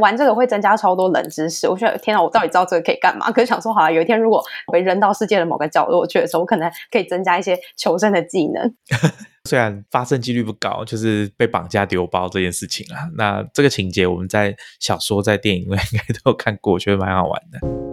[0.00, 1.68] 玩这个会增加超多冷知识。
[1.68, 3.30] 我觉得天哪，我到底知道这个可以干嘛？
[3.30, 8.74] 可是想说，好了，有一天如果被扔到世界的某个角落去的时候，我可能可以增加一些求生的技能。
[9.44, 13.04] 虽然发生几率不高，就是被绑架丢包这件事情啊。
[13.18, 17.87] 那这个情节我们在小说、在电影里面应该都有看过，我觉得蛮好玩的。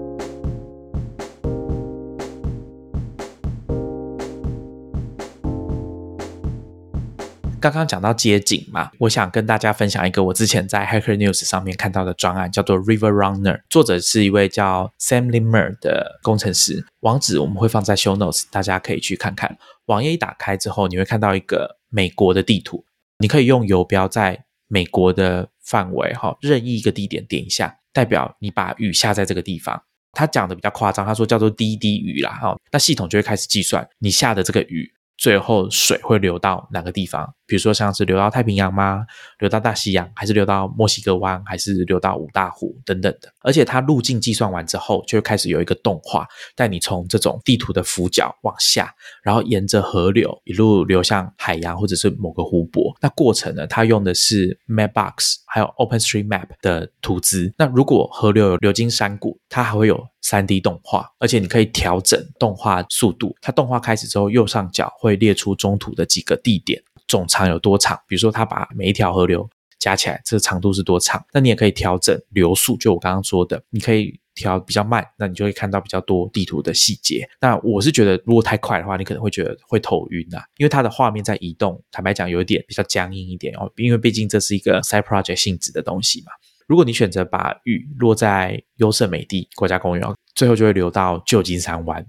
[7.66, 16.86] 刚刚讲到街景嘛，我想跟大家分享一个我之前在 Hacker News 上面看到的专案，叫做 River Runner，作者是一位叫 Sam Limmer 的工程师。
[17.00, 19.58] 网址我们会放在 Show Notes，大家可以去看看。
[19.86, 22.86] 网页一打开之后，你会看到一个美国的地图，
[23.18, 29.82] 你可以用游标在美国的范围哈，任意一个地点点一下，代表你把雨下在这个地方。
[30.12, 34.92] 他讲的比较夸张，他说叫做滴滴雨啦哈，那系统就会开始计算你下的这个雨。
[35.18, 37.34] 最后水会流到哪个地方？
[37.48, 39.06] 比如说像是流到太平洋吗？
[39.40, 43.32] 流到大西洋，还是流到墨西哥湾，还是流到五大湖等等的？
[43.42, 52.96] 而且它路径计算完之后，就开始有一个动画，带你从这种地图的俯角往下，然后沿着河流一路流向海洋或者是某个湖泊。
[53.02, 57.54] 那过程呢，它用的是 Mapbox 还有 OpenStreetMap 的图资。
[57.58, 60.06] 那如果河流有流经山谷，它还会有。
[60.22, 63.36] 三 D 动画，而且你可以调整动画速度。
[63.44, 68.00] 它动画开始之后，右上角会列出中途的几个地点，总长有多长。
[68.08, 71.24] 比如说，它把每一条河流加起来，这个长度是多长？
[71.34, 77.28] 那你也可以调整流速，就我刚刚说的，你可以调比较慢，那你就会看到比较多地图的细节。
[77.40, 86.32] 那我是觉得，如果太快的话，你可能会觉得会头晕啊，因为它的画面在移动，坦白讲有一点比较僵硬一点哦，因为毕竟这是一个 side project 性质的东西嘛。
[86.68, 92.04] 如果你选择把雨落在优胜美地国家公园，最后就会流到旧金山湾。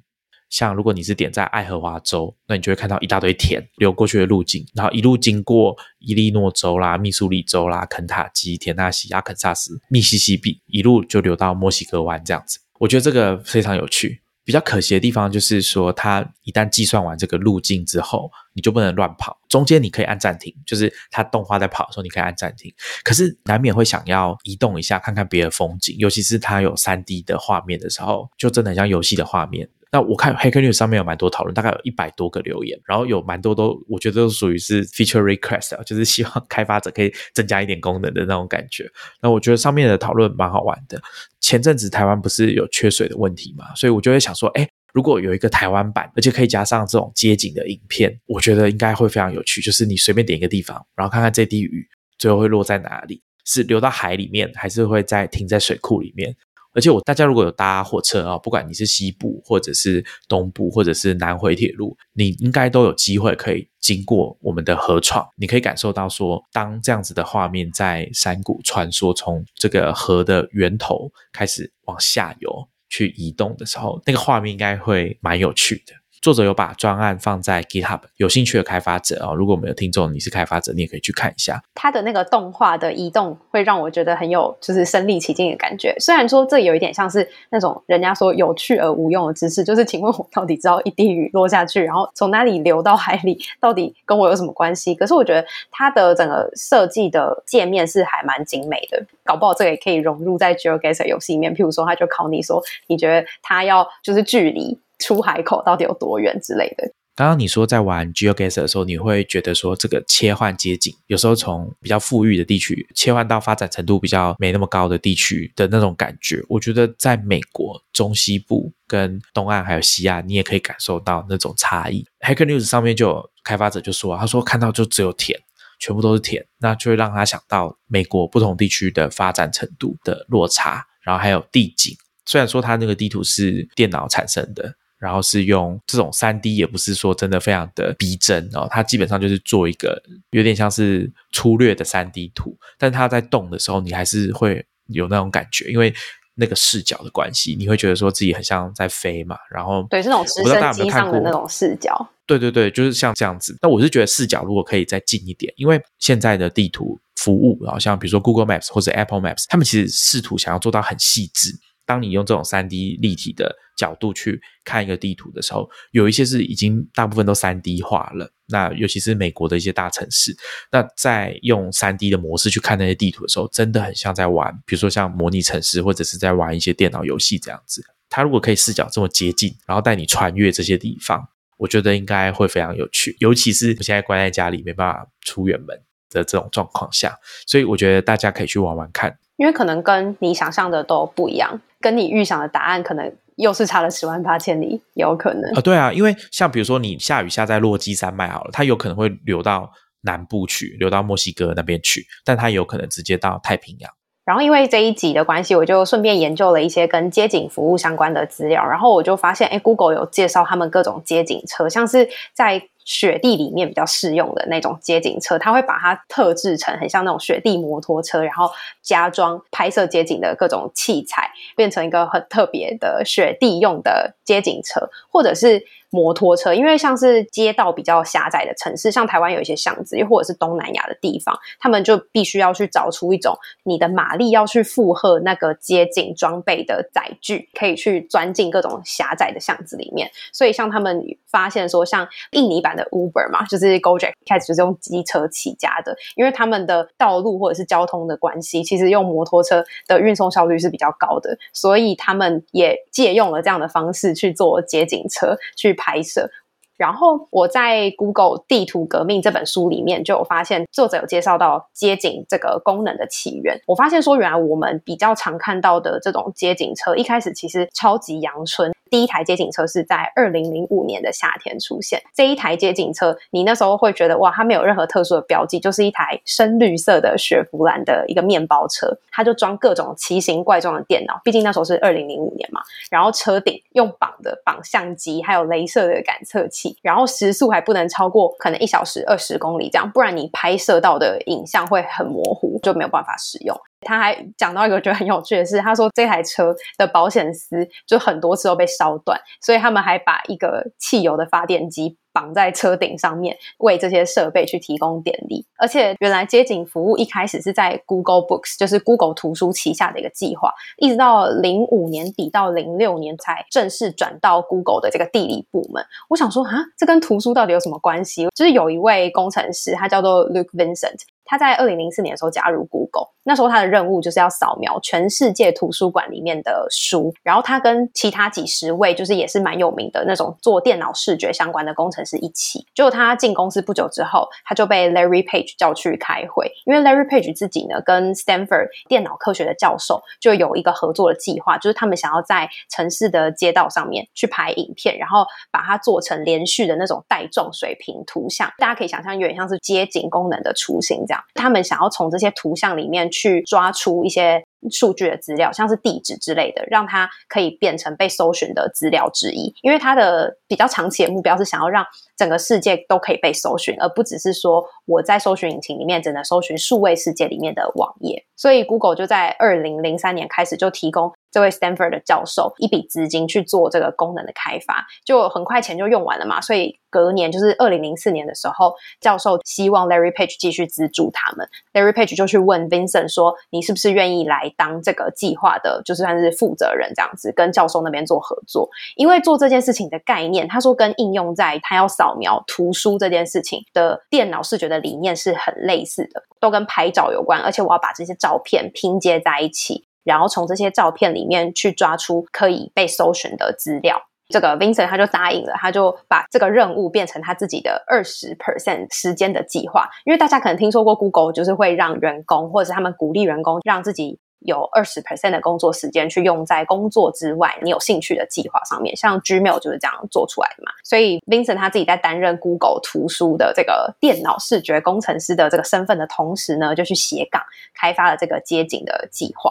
[0.49, 12.61] 像如果你是点在爱荷华州，那你就会看到一大堆田流过去的路径，然后一路经过伊利诺州啦、密苏里州啦、肯塔基、田纳西、阿肯萨斯、密西西比，一路就流到墨西哥湾这样子。
[12.79, 14.23] 我觉得这个非常有趣。
[14.45, 19.37] 比较可惜的地方就是说，它一旦计算完这个路径之后，你就不能乱跑。
[19.49, 22.73] 中间你可以按暂停，就是它动画在跑的时候，你可以按暂停。
[23.03, 29.69] 可是难免会想要移动一下，看看别的风景，尤其是它有三 D 的画面的时候，就真的很像游戏的画面。
[29.97, 38.87] 那我看 Hacker News 上面有蛮多讨论，大概有一百多个留言，然后有蛮多都我觉得都属于是 feature request，就是希望开发者可以增加一点功能的那种感觉。
[39.23, 41.01] 那我觉得上面的讨论蛮好玩的。
[41.41, 49.63] 前阵子台湾不是有缺水的问题嘛，所以我就会想说，哎，如果有一个台湾版，而且可以加上这种街景的影片，我觉得应该会非常有趣。
[49.63, 56.37] 就是你随便点一个地方，然后看看这滴雨最后会落在哪里，是流到海里面，还是会在停在水库里面？
[56.77, 75.95] 而且我大家如果有搭火车啊，不管你是西部或者是东部或者是南回铁路，你应该都有机会可以经过我们的河床，你可以感受到说，当这样子的画面在山谷穿梭，从这个河的源头开始往下游去移动的时候，那个画面应该会蛮有趣的。
[76.27, 81.62] 作者有把专案放在 GitHub，有兴趣的开发者哦，如果我们有听众你是开发者，你也可以去看一下。
[81.73, 85.95] 它的那个动画的移动会让我觉得很有就是身临其境的感觉。
[86.01, 94.97] 虽然说这有一点像是那种人家说有趣而无用的知识，就是请问我到底知道一滴雨落下去，然后从哪里流到海里，到底跟我有什么关系？
[94.97, 101.55] 可是我觉得它的整个设计的界面是还蛮精美的，搞不好这个也可以融入在 GeoGuessr 游戏里面。
[101.55, 104.77] 譬如说，他就考你说，你觉得他要就是距离。
[104.99, 106.93] 出海口到底有多远之类的？
[107.15, 122.05] 刚刚你说在玩 GeoGuess 的时候，你会觉得说这个切换街景，有时候从比较富裕的地区切换到发展程度比较没那么高的地区的那种感觉，我觉得在美国中西部跟东岸还有西岸，你也可以感受到那种差异。
[122.21, 125.41] Hacker News 上面就有开发者就说，他说看到就只有田，
[125.79, 131.97] 全部都是田，那就会让他想到美国不同地区的发展程度的落差，然后还有地景。
[132.27, 134.75] 虽然说它那个地图是电脑产生的。
[134.99, 145.93] 然后是用这种三 D，也不是说真的非常的逼真哦，它基本上就是做一个有点像是粗略的三 D 图，但它在动的时候，你还是会有那种感觉，因为
[146.35, 149.37] 那个视角的关系，你会觉得说自己很像在飞嘛。
[149.51, 153.57] 然后对这种直升机上的那种视角，对对对，就是像这样子。
[153.63, 161.51] 那我是觉得视角如果可以再近一点，因为现在的地图服务，然后像比如说 Google Maps 或者 Apple Maps，他们其实试图想要做到很细致。
[161.87, 168.31] 当你用这种三 D 立体的角度去看一个地图的时候，有一些是已经大部分都三 D 化了。
[168.49, 170.37] 那尤其是美国的一些大城市，
[170.71, 177.85] 那在用三 D 的模式去看那些地图的时候，真的很像在玩，比如说像模拟城市，或者是在玩一些电脑游戏这样子。
[178.09, 183.17] 它如果可以视角这么接近，然后带你穿越这些地方，我觉得应该会非常有趣。
[183.19, 185.77] 尤其是我现在关在家里没办法出远门
[186.09, 189.19] 的这种状况下，所以我觉得大家可以去玩玩看。
[189.39, 199.70] 因为可能跟你想象的都不一样，跟你预想的答案可能又是差了十万八千里，有可能啊，对啊，因为像比如说你下雨下在落基山脉好了，它有可能会流到
[200.03, 203.90] 南部去，流到墨西哥那边去，但它有可能直接到太平洋。
[204.25, 225.66] 然后因为这一集的关系，我就顺便研究了一些跟街景服务相关的资料，然后我就发现，哎，Google 有介绍他们各种街景车，像是在雪地里面比较适用的那种街景车，它会把它特制成很像那种雪地摩托车，然后加装拍摄街景的各种器材，变成一个很特别的雪地用的街景车，或者是。
[225.97, 240.11] 摩托车，因为像是街道比较狭窄的城市，像台湾有一些巷子，又或者是东南亚的地方，他们就必须要去找出一种你的马力要去负荷那个街景装备的载具，可以去钻进各种狭窄的巷子里面。
[240.35, 255.86] 所以，像他们发现说，像印尼版的 Uber 嘛，就是 Gojek 开始就是用机车起家的，因为他们的道路或者是交通的关系，其实用摩托车的运送效率是比较高的，所以他们也借用了这样的方式去做街景车去跑。
[255.87, 256.29] 拍摄，
[256.77, 263.61] 然后我在 Google 地图革命这本书里面就有发现，作者有介绍到街景这个功能的起源。
[263.66, 268.72] 我发现说，原来我们比较常看到的这种街景车，一开始其实超级阳春。
[268.90, 272.03] 第一台街景车是在二零零五年的夏天出现。
[272.14, 278.96] 这一台街景车，你那时候会觉得哇，它没有任何特殊的标记，就是一台深绿色的雪佛兰的一个面包车。
[279.11, 282.61] 它就装各种奇形怪状的电脑，毕竟那时候是二零零五年嘛。
[282.90, 286.77] 然后车顶用绑的绑相机，还有镭射的感测器。
[286.83, 293.59] 然后时速还不能超过可能一小时二十公里这样，不然你拍摄到的影像会很模糊，就没有办法使用。
[293.87, 305.46] 他还讲到一个觉得很有趣的是，他说这台车的保险丝就很多次都被烧断，所以他们还把一个汽油的发电机绑在车顶上面，为这些设备去提供电力。
[305.59, 315.85] 而且原来街景服务一开始是在 Google Books，就是 Google 图书旗下的一个计划，一直到零五年底到零六年才正式转到 Google 的这个地理部门。
[316.09, 318.27] 我想说啊，这跟图书到底有什么关系？
[318.35, 321.03] 就是有一位工程师，他叫做 Luke Vincent。
[321.27, 332.67] 他在二零零四年的时候加入 Google，那时候他的任务就是要扫描全世界图书馆里面的书，然后他跟其他几十位就是也是蛮有名的那种做电脑视觉相关的工程师一起。
[332.75, 351.16] 结果他进公司不久之后，他就被 Larry Page 叫去开会，因为 Larry Page 自己呢跟 Stanford 电脑科学的教授就有一个合作的计划，就是他们想要在城市的街道上面去拍影片，然后把它做成连续的那种带状水平图像，大家可以想象有点像是街景功能的雏形这样。
[351.35, 359.55] 他们想要从这些图像里面去抓出一些数据的资料，像是地址之类的，让它可以变成被搜寻的资料之一。
[359.63, 361.85] 因为它的比较长期的目标是想要让
[362.17, 368.25] 整个世界都可以被搜寻，而不只是说我在搜寻引擎里面只能搜寻数位世界里面的网页。
[368.37, 371.13] 所以 Google 就在二零零三年开始就提供。
[371.37, 388.70] 这位 Stanford 的教授一笔资金去做这个功能的开发，就很快钱就用完了嘛，所以隔年就是二零零四年的时候，教授希望 Larry Page 继续资助他们，Larry Page 就去问 Vincent 说：“你是不是愿意来当这个计划的，就算是负责人这样子，跟教授那边做合作？
[388.96, 409.88] 因为做这件事情的概念，他说跟应用在他要扫描图书这件事情的电脑视觉的理念是很类似的，都跟拍照有关，而且我要把这些照片拼接在一起。”然后从这些照片里面去抓出可以被搜寻的资料，这个 Vincent 他就答应了，他就把这个任务变成他自己的二十 percent 时间的计划。
[410.05, 420.71] 因为大家可能听说过 Google 就是会让员工或者是他们鼓励员工让自己有二十 percent 的工作时间去用在工作之外你有兴趣的计划上面，像 Gmail 就是这样做出来的嘛。
[420.85, 427.42] 所以 Vincent 他自己在担任 Google 图书的这个电脑视觉工程师的这个身份的同时呢，就去斜杠
[427.75, 429.51] 开发了这个街景的计划。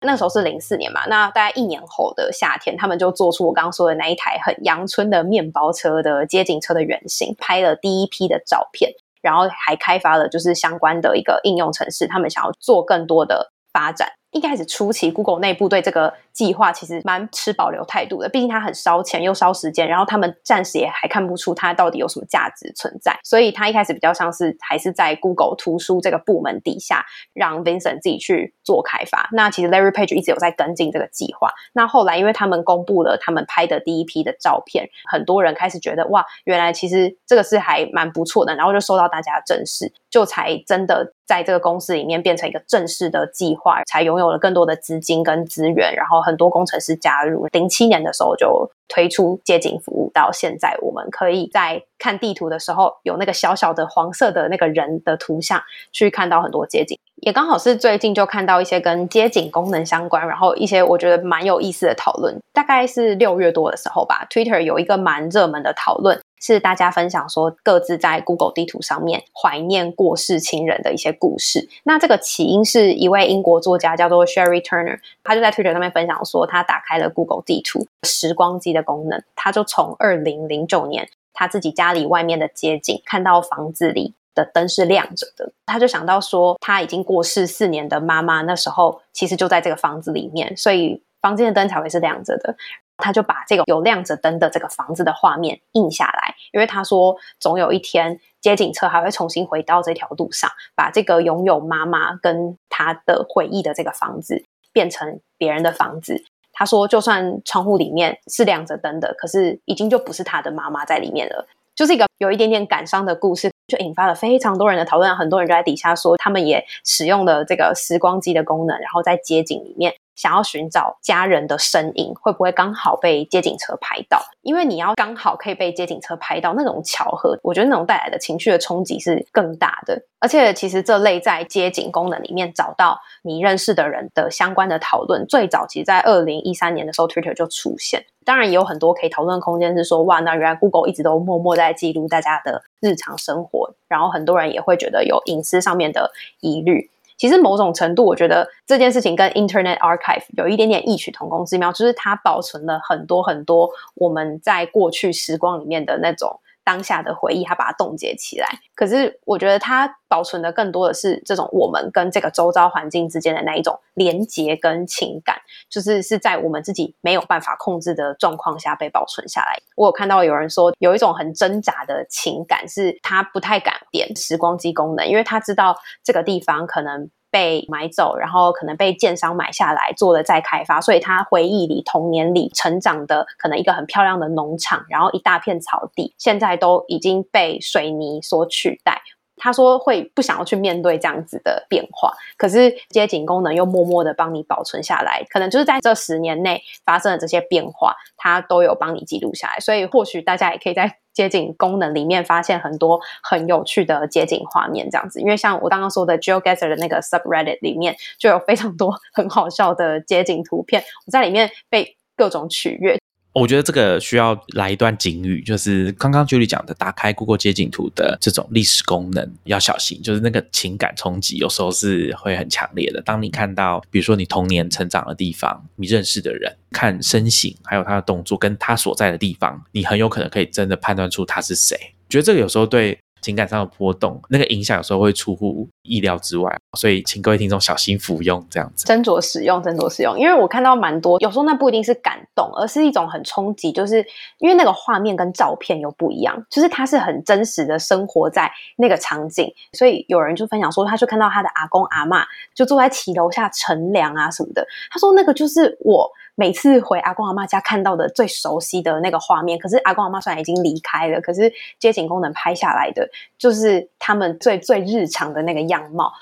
[0.00, 14.08] 那时候是零四年嘛，那大概一年后的夏天，他们就做出我刚刚说的那一台很阳春的面包车的街景车的原型，拍了第一批的照片，然后还开发了就是相关的一个应用程式，他们想要做更多的发展。
[14.30, 29.28] 一开始初期，Google 内部对这个计划其实蛮持保留态度的，毕竟它很烧钱又烧时间，然后他们暂时也还看不出它到底有什么价值存在，所以它一开始比较像是还是在 Google 图书这个部门底下，让 Vincent 自己去做开发。
[29.32, 31.50] 那其实 Larry Page 一直有在跟进这个计划。
[31.72, 47.46] 那后来因为他们公布了他们拍的第一批的照片，很多人开始觉得哇，原来其实这个是还蛮不错的，然后就受到大家的正视，就才真的在这个公司里面变成一个正式的计划，才拥有了更多的资金跟资源，然后很多工程师加入。
[47.52, 56.98] 零七年的时候就推出街景服务，到现在我们可以在看地图的时候，有那个小小的黄色的那个人的图像，去看到很多街景。
[57.22, 62.38] 也刚好是最近就看到一些跟街景功能相关，然后一些我觉得蛮有意思的讨论。
[62.52, 66.20] 大概是六月多的时候吧，Twitter 有一个蛮热门的讨论。
[66.40, 71.68] 是大家分享说各自在 Google 地图上面怀念过世亲人的一些故事。
[71.84, 81.08] 那这个起因是一位英国作家叫做 Sherry Turner，他就在 Twitter 上面分享说，他打开了 Google 地图时光机的功能，他就从二零零九年。
[81.34, 92.56] 他自己家里外面的街景，看到房子里的灯是亮着的，他就想到说他已经过世四年的妈妈那时候其实就在这个房子里面，所以房间的灯才会是亮着的。
[92.98, 106.24] 他就把这个有亮着灯的这个房子的画面印下来，因为他说总有一天接警车还会重新回到这条路上，把这个拥有妈妈跟他的回忆的这个房子变成别人的房子。
[106.52, 111.46] 他说，就算窗户里面是亮着灯的，可是已经就不是他的妈妈在里面了，
[111.76, 115.16] 就是一个有一点点感伤的故事，就引发了非常多人的讨论。
[115.16, 119.94] 很多人就在底下说，他们也使用了这个时光机的功能，然后在街景里面。
[120.18, 124.20] 想要寻找家人的身影，会不会刚好被接警车拍到？
[124.42, 130.02] 因为你要刚好可以被接警车拍到，那种巧合，我觉得那种带来的情绪的冲击是更大的。
[130.18, 138.04] 而且，其实这类在接警功能里面找到你认识的人的相关的讨论，最早其实在二零一三年的时候，Twitter 就出现。
[138.24, 146.10] 当然，也有很多可以讨论空间，是说哇，那原来 Google 一直都默默在记录大家的日常生活，然后很多人也会觉得有隐私上面的
[146.40, 146.90] 疑虑。
[147.18, 156.40] 其实某种程度，我觉得这件事情跟 Internet Archive 有一点点异曲同工之妙，就是它保存了很多很多我们在过去时光里面的那种。
[156.68, 158.46] 当下的回忆，他把它冻结起来。
[158.74, 165.38] 可是，我觉得他保存的更多的是这种我们跟这个周遭环境之间的那一种连结跟情感，
[165.70, 169.56] 就是是在我们自己没有办法控制的状况下被保存下来。
[169.76, 177.10] 我有看到有人说，有一种很挣扎的情感，是他不太敢点时光机功能，因为他知道这个地方可能。
[177.30, 189.00] 被买走，然后可能被建商买下来做了再开发，所以他回忆里童年里成长的可能一个很漂亮的农场，然后一大片草地，现在都已经被水泥所取代。
[189.38, 199.60] 他说会不想要去面对这样子的变化，可是街景功能又默默的帮你保存下来，可能就是在这十年内发生的这些变化，它都有帮你记录下来。
[199.60, 205.20] 所以或许大家也可以在街景功能里面发现很多很有趣的街景画面，这样子。
[205.20, 212.98] 因为像我刚刚说的 GeoGuessr 的那个 subreddit 里面就有非常多很好笑的街景图片，我在里面被各种取悦。
[213.38, 223.00] 我觉得这个需要来一段警语，就是刚刚 Julie 讲的，打开 Google 街景图的这种历史功能要小心，就是那个情感冲击有时候是会很强烈的。
[223.02, 231.78] 当你看到，比如说你童年成长的地方，你认识的人，看身形，还有他的动作，跟他所在的地方，你很有可能可以真的判断出他是谁。
[232.08, 232.98] 觉得这个有时候对。
[233.20, 240.18] 情感上的波动，那个影响有时候会出乎意料之外，所以请各位听众小心服用，这样子斟酌使用，斟酌使用。
[240.18, 244.04] 因为我看到蛮多，有时候那不一定是感动，而是一种很冲击，就是
[244.38, 256.10] 因为那个画面跟照片又不一样，就是他是很真实的生活在那个场景，所以有人就分享说，他就看到他的阿公阿妈就坐在骑楼下乘凉啊什么的，他说那个就是我。
[256.38, 266.12] 每次回阿公阿妈家看到的最熟悉的那个画面，可是阿公阿妈虽然已经离开了，可是街景功能拍下来的，就是他们最最日常的那个样貌，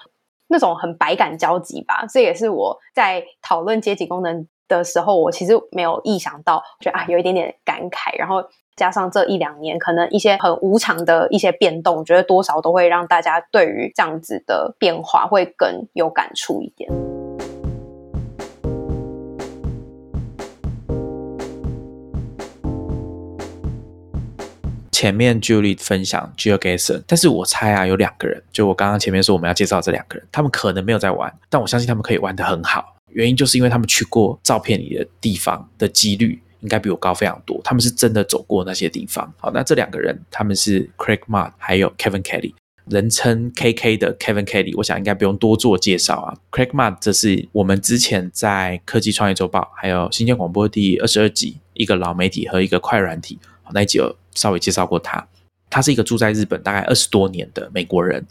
[0.48, 2.06] 那种很百感交集吧。
[2.08, 8.18] 这也是我在讨论街景功能的时候，我其实没有意想到，觉得啊有一点点感慨。
[8.18, 8.42] 然后
[8.74, 16.90] 加上这一两年，可能一些很无常的一些变动，觉得多少都会让大家对于这样子的变化会更有感触一点。
[24.96, 32.96] 前面 Julie 分享 Geogason，但是我猜啊，有两个人，就我刚刚前面说我们要介绍这两个人，他们可能没有在玩，但我相信他们可以玩得很好。
[33.08, 39.30] 原因就是因为他们去过照片里的地方的几率应该比我高非常多，他们是真的走过那些地方。
[39.36, 42.54] 好，那这两个人他们是 Craig Mudd 还有 Kevin Kelly，
[42.86, 46.32] 人称 KK 的 Kevin Kelly，我想应该不用多做介绍啊。
[46.50, 54.16] Craig Mudd 这是我们之前在科技创业周报还有新建广播第二十二集一个老媒体和一个快软体好那一集有。
[54.36, 55.26] 稍微介绍过他，
[55.68, 58.24] 他是一个住在日本大概二十多年的美国人。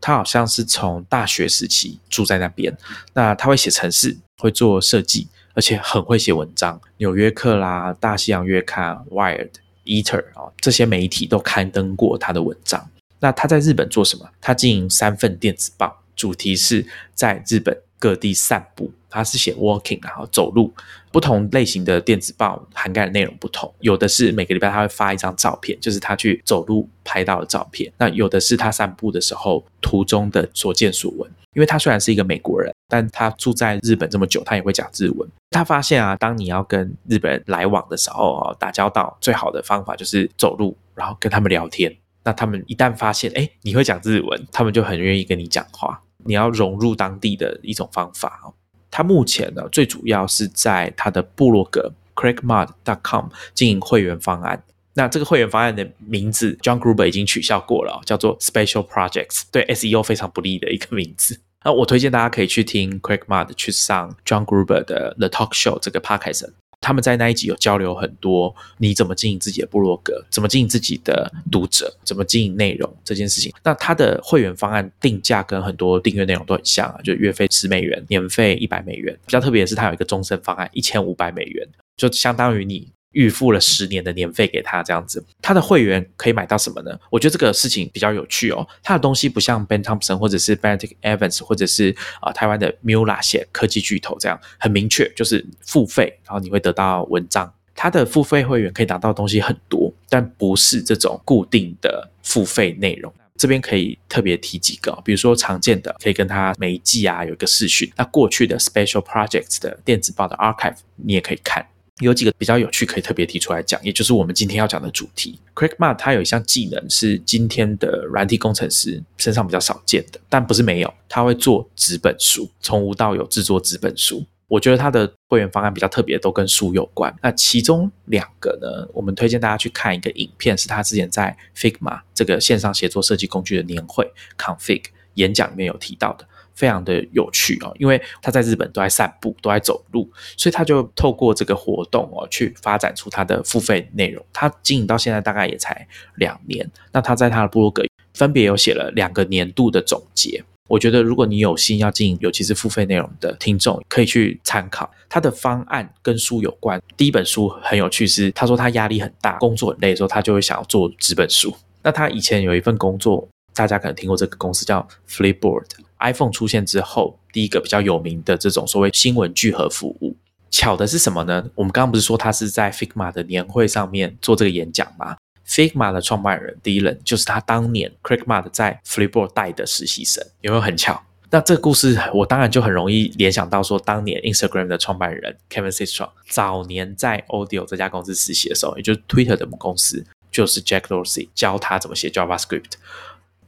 [0.00, 2.72] 他好像是从大学时期住在那边。
[3.14, 6.80] 那他会写程式，会做设计，而且很会写文章。
[6.98, 9.50] 纽约客啦、大西洋月刊、Wired、
[9.84, 12.88] Eater 啊这些媒体都刊登过他的文章。
[13.18, 14.28] 那他在日本做什么？
[14.40, 17.76] 他经营三份电子报，主题是在日本。
[17.98, 20.70] 各地散步，他是写 walking，然后走路。
[21.16, 27.90] 不同类型的电子报涵盖的内容不同，有的是每个礼拜他会发一张照片，就是他去走路拍到的照片。
[27.96, 31.30] 那有的是他散步的时候途中的所见所闻。
[31.54, 35.26] 因为他虽然是一个美国人，但他住在日本这么久，他也会讲日文。
[35.52, 41.96] 他发现啊，当你要跟日本人来往的时候啊，打交道最好的方法就是走路，然后跟他们聊天。
[42.24, 46.02] 那他们一旦发现，哎，你会讲日文，他们就很愿意跟你讲话。
[46.26, 48.52] 你要融入当地的一种方法哦。
[48.90, 54.62] 他目前呢，最主要是在他的部落格 craigmud.com 经营会员方案。
[54.94, 61.38] 那这个会员方案的名字，John Gruber 已经取消过了，叫做 Special Projects，对 SEO 非常不利的一个名字。
[61.64, 66.50] 那我推荐大家可以去听 Craig Mudd 去上 John Gruber 的 The Talk Show 这个 podcast。
[66.80, 73.52] 他们在那一集有交流很多，你怎么经营自己的部落格，怎么经营自己的读者，怎么经营内容这件事情。
[73.64, 79.12] 那他的会员方案定价跟很多订阅内容都很像啊，就月费十美元，年费一百美元。
[79.26, 81.66] 比较特别的是，他有一个终身方案，一千五百美元，
[81.96, 82.88] 就相当于你。
[83.16, 86.96] 预付了十年的年费给他，这样子，他的会员可以买到什么呢？
[87.10, 88.66] 我觉得这个事情比较有趣哦。
[88.82, 97.50] 他的东西不像 Ben Thompson 或者是 Benedict Evans 或者是啊台湾的 Mula 写科技巨头这样，很明确就是付费，然后你会得到文章。
[97.74, 103.10] 他的付费会员可以拿到东西很多，但不是这种固定的付费内容。
[103.38, 107.90] 这边可以特别提几个，比如说常见的，可以跟他每一季啊有一个视讯。
[107.96, 111.66] 那过去的 Special Projects 的电子报的 Archive 你也可以看。
[112.00, 115.38] 有几个比较有趣，可以特别提出来讲，也就是我们今天要讲的主题。
[115.54, 124.24] Craig m a r 他有一项技能是今天的软体工程师身上比较少见的，但不是没有，他会做纸本书，从无到有制作纸本书。
[124.46, 127.12] 我觉得他的会员方案比较特别，都跟书有关。
[127.22, 134.82] 那其中两个呢，我们推荐大家去看一个影片，是他之前在 Figma 这个线上协作设计工具的年会 Config
[135.14, 136.28] 演讲里面有提到的。
[136.56, 144.24] 非常的有趣哦，因为他在日本都在散步，都在走路，所以他就透过这个活动哦，去发展出他的付费内容。
[144.32, 145.86] 他经营到现在大概也才
[146.16, 147.84] 两年，那他在他的部落格
[148.14, 150.42] 分别有写了两个年度的总结。
[150.68, 156.82] 我觉得如果你有心要经营，尤其是付费内容的听众，可以去参考他的方案跟书有关。
[156.96, 161.54] 第一本书很有趣，是他说他压力很大，工作很累的时候，他就会想要做纸本书。
[161.82, 165.66] 那他以前有一份工作，大家可能听过这个公司叫 Flipboard。
[166.00, 170.16] iPhone 出现之后，第一个比较有名的这种所谓新闻聚合服务，
[170.50, 171.48] 巧的是什么呢？
[171.54, 175.16] 我们刚刚不是说他是在 Figma 的年会上面做这个演讲吗
[175.46, 181.02] ？Figma 的创办人第一人就是他当年 Craig m a d 在 Flipboard 带的实习生，有没有很巧？
[181.30, 192.72] 那这个故事我当然就很容易联想到说，当年 Instagram 的创办人 Kevin Systrom 早年在 Audio 这家公司实习的时候，也就是 Twitter 的母公司，就是 Jack Dorsey 教他怎么写 JavaScript。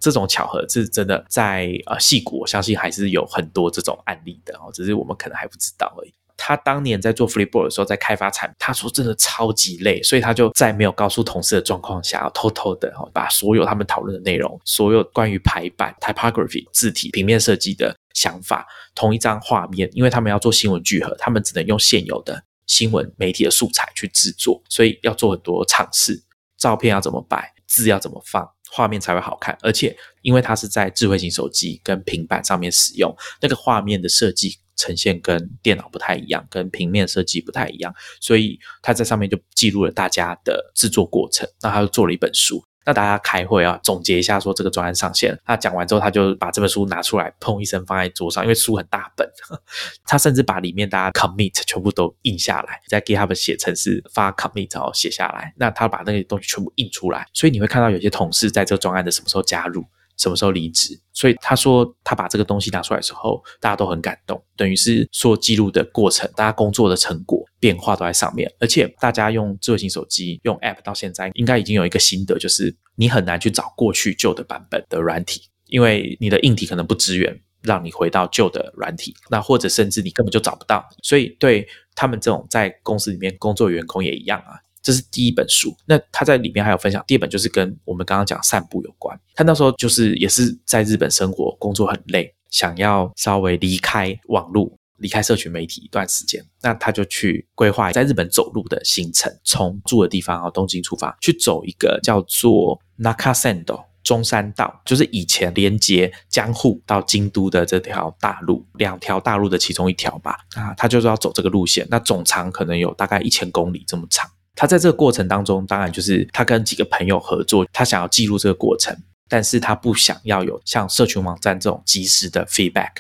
[0.01, 6.13] 这种巧合是真的，在呃戏骨，我相信还是有很多这种案例的哦，只是我们可能还不知道而已。
[6.41, 26.23] 他当年在做 Flipboard 的时候，在开发产品，他说真的超级累，所以他就在没有告诉同事的状况下，偷偷的哦，把所有他们讨论的内容，所有关于排版、typography、字体、平面设计的想法，同一张画面，因为他们要做新闻聚合，他们只能用现有的新闻媒体的素材去制作，所以要做很多尝试，
[26.57, 28.49] 照片要怎么摆，字要怎么放。
[28.71, 42.63] 画面才会好看，而且因为它是在智慧型手机跟平板上面使用，那个画面的设计呈现跟电脑不太一样，跟平面设计不太一样，所以它在上面就记录了大家的制作过程，那他就做了一本书。
[42.89, 45.39] 那大家开会啊，总结一下说这个专案上线。
[45.45, 49.31] 他讲完之后，他就把这本书拿出来，砰一声放在桌上，因为书很大本。
[50.07, 55.53] 他甚至把里面大家 commit 全部都印下来，再给他们写程式发 commit 然后写下来。
[55.59, 59.85] 那他把那些东西全部印出来，所以你会看到有些同事在这个专案的什么时候加入。
[60.19, 61.01] 什么时候离职？
[61.13, 64.41] 所以他说他把这个东西拿出来的时候，大家都很感动。
[64.57, 68.53] 等于是说记录的过程，大家工作的成果变化都在上面。
[68.61, 79.15] 而且大家用智慧型手机用 App 到现在，应该已经有一个心得，就是你很难去找过去旧的版本的软体，因为你的硬体可能不支援，让你回到旧的软体。
[79.31, 80.85] 那或者甚至你根本就找不到。
[81.03, 84.61] 所以对他们这种在公司里面工作员工也一样啊。
[84.89, 87.05] 这是第一本书，那他在里面还有分享。
[87.07, 89.15] 第二本就是跟我们刚刚讲散步有关。
[89.35, 96.43] 他那时候就是也是在日本生活，工作很累，想要稍微离开网络、离开社群媒体一段时间。
[96.63, 110.39] 那他就去规划在日本走路的行程，从住的地方啊东京出发，去走一个叫做 Nakasendo 中山道，就是以前连接江户到京都的这条大路，两条大路的其中一条吧。
[110.55, 114.27] 啊，他就是要走这个路线，那总长可能有大概一千公里这么长。
[114.59, 118.93] 他在这个过程当中，当然就是他跟几个朋友合作，他想要记录这个过程，
[119.29, 122.91] 但是他不想要有像社群网站这种及时的 feedback，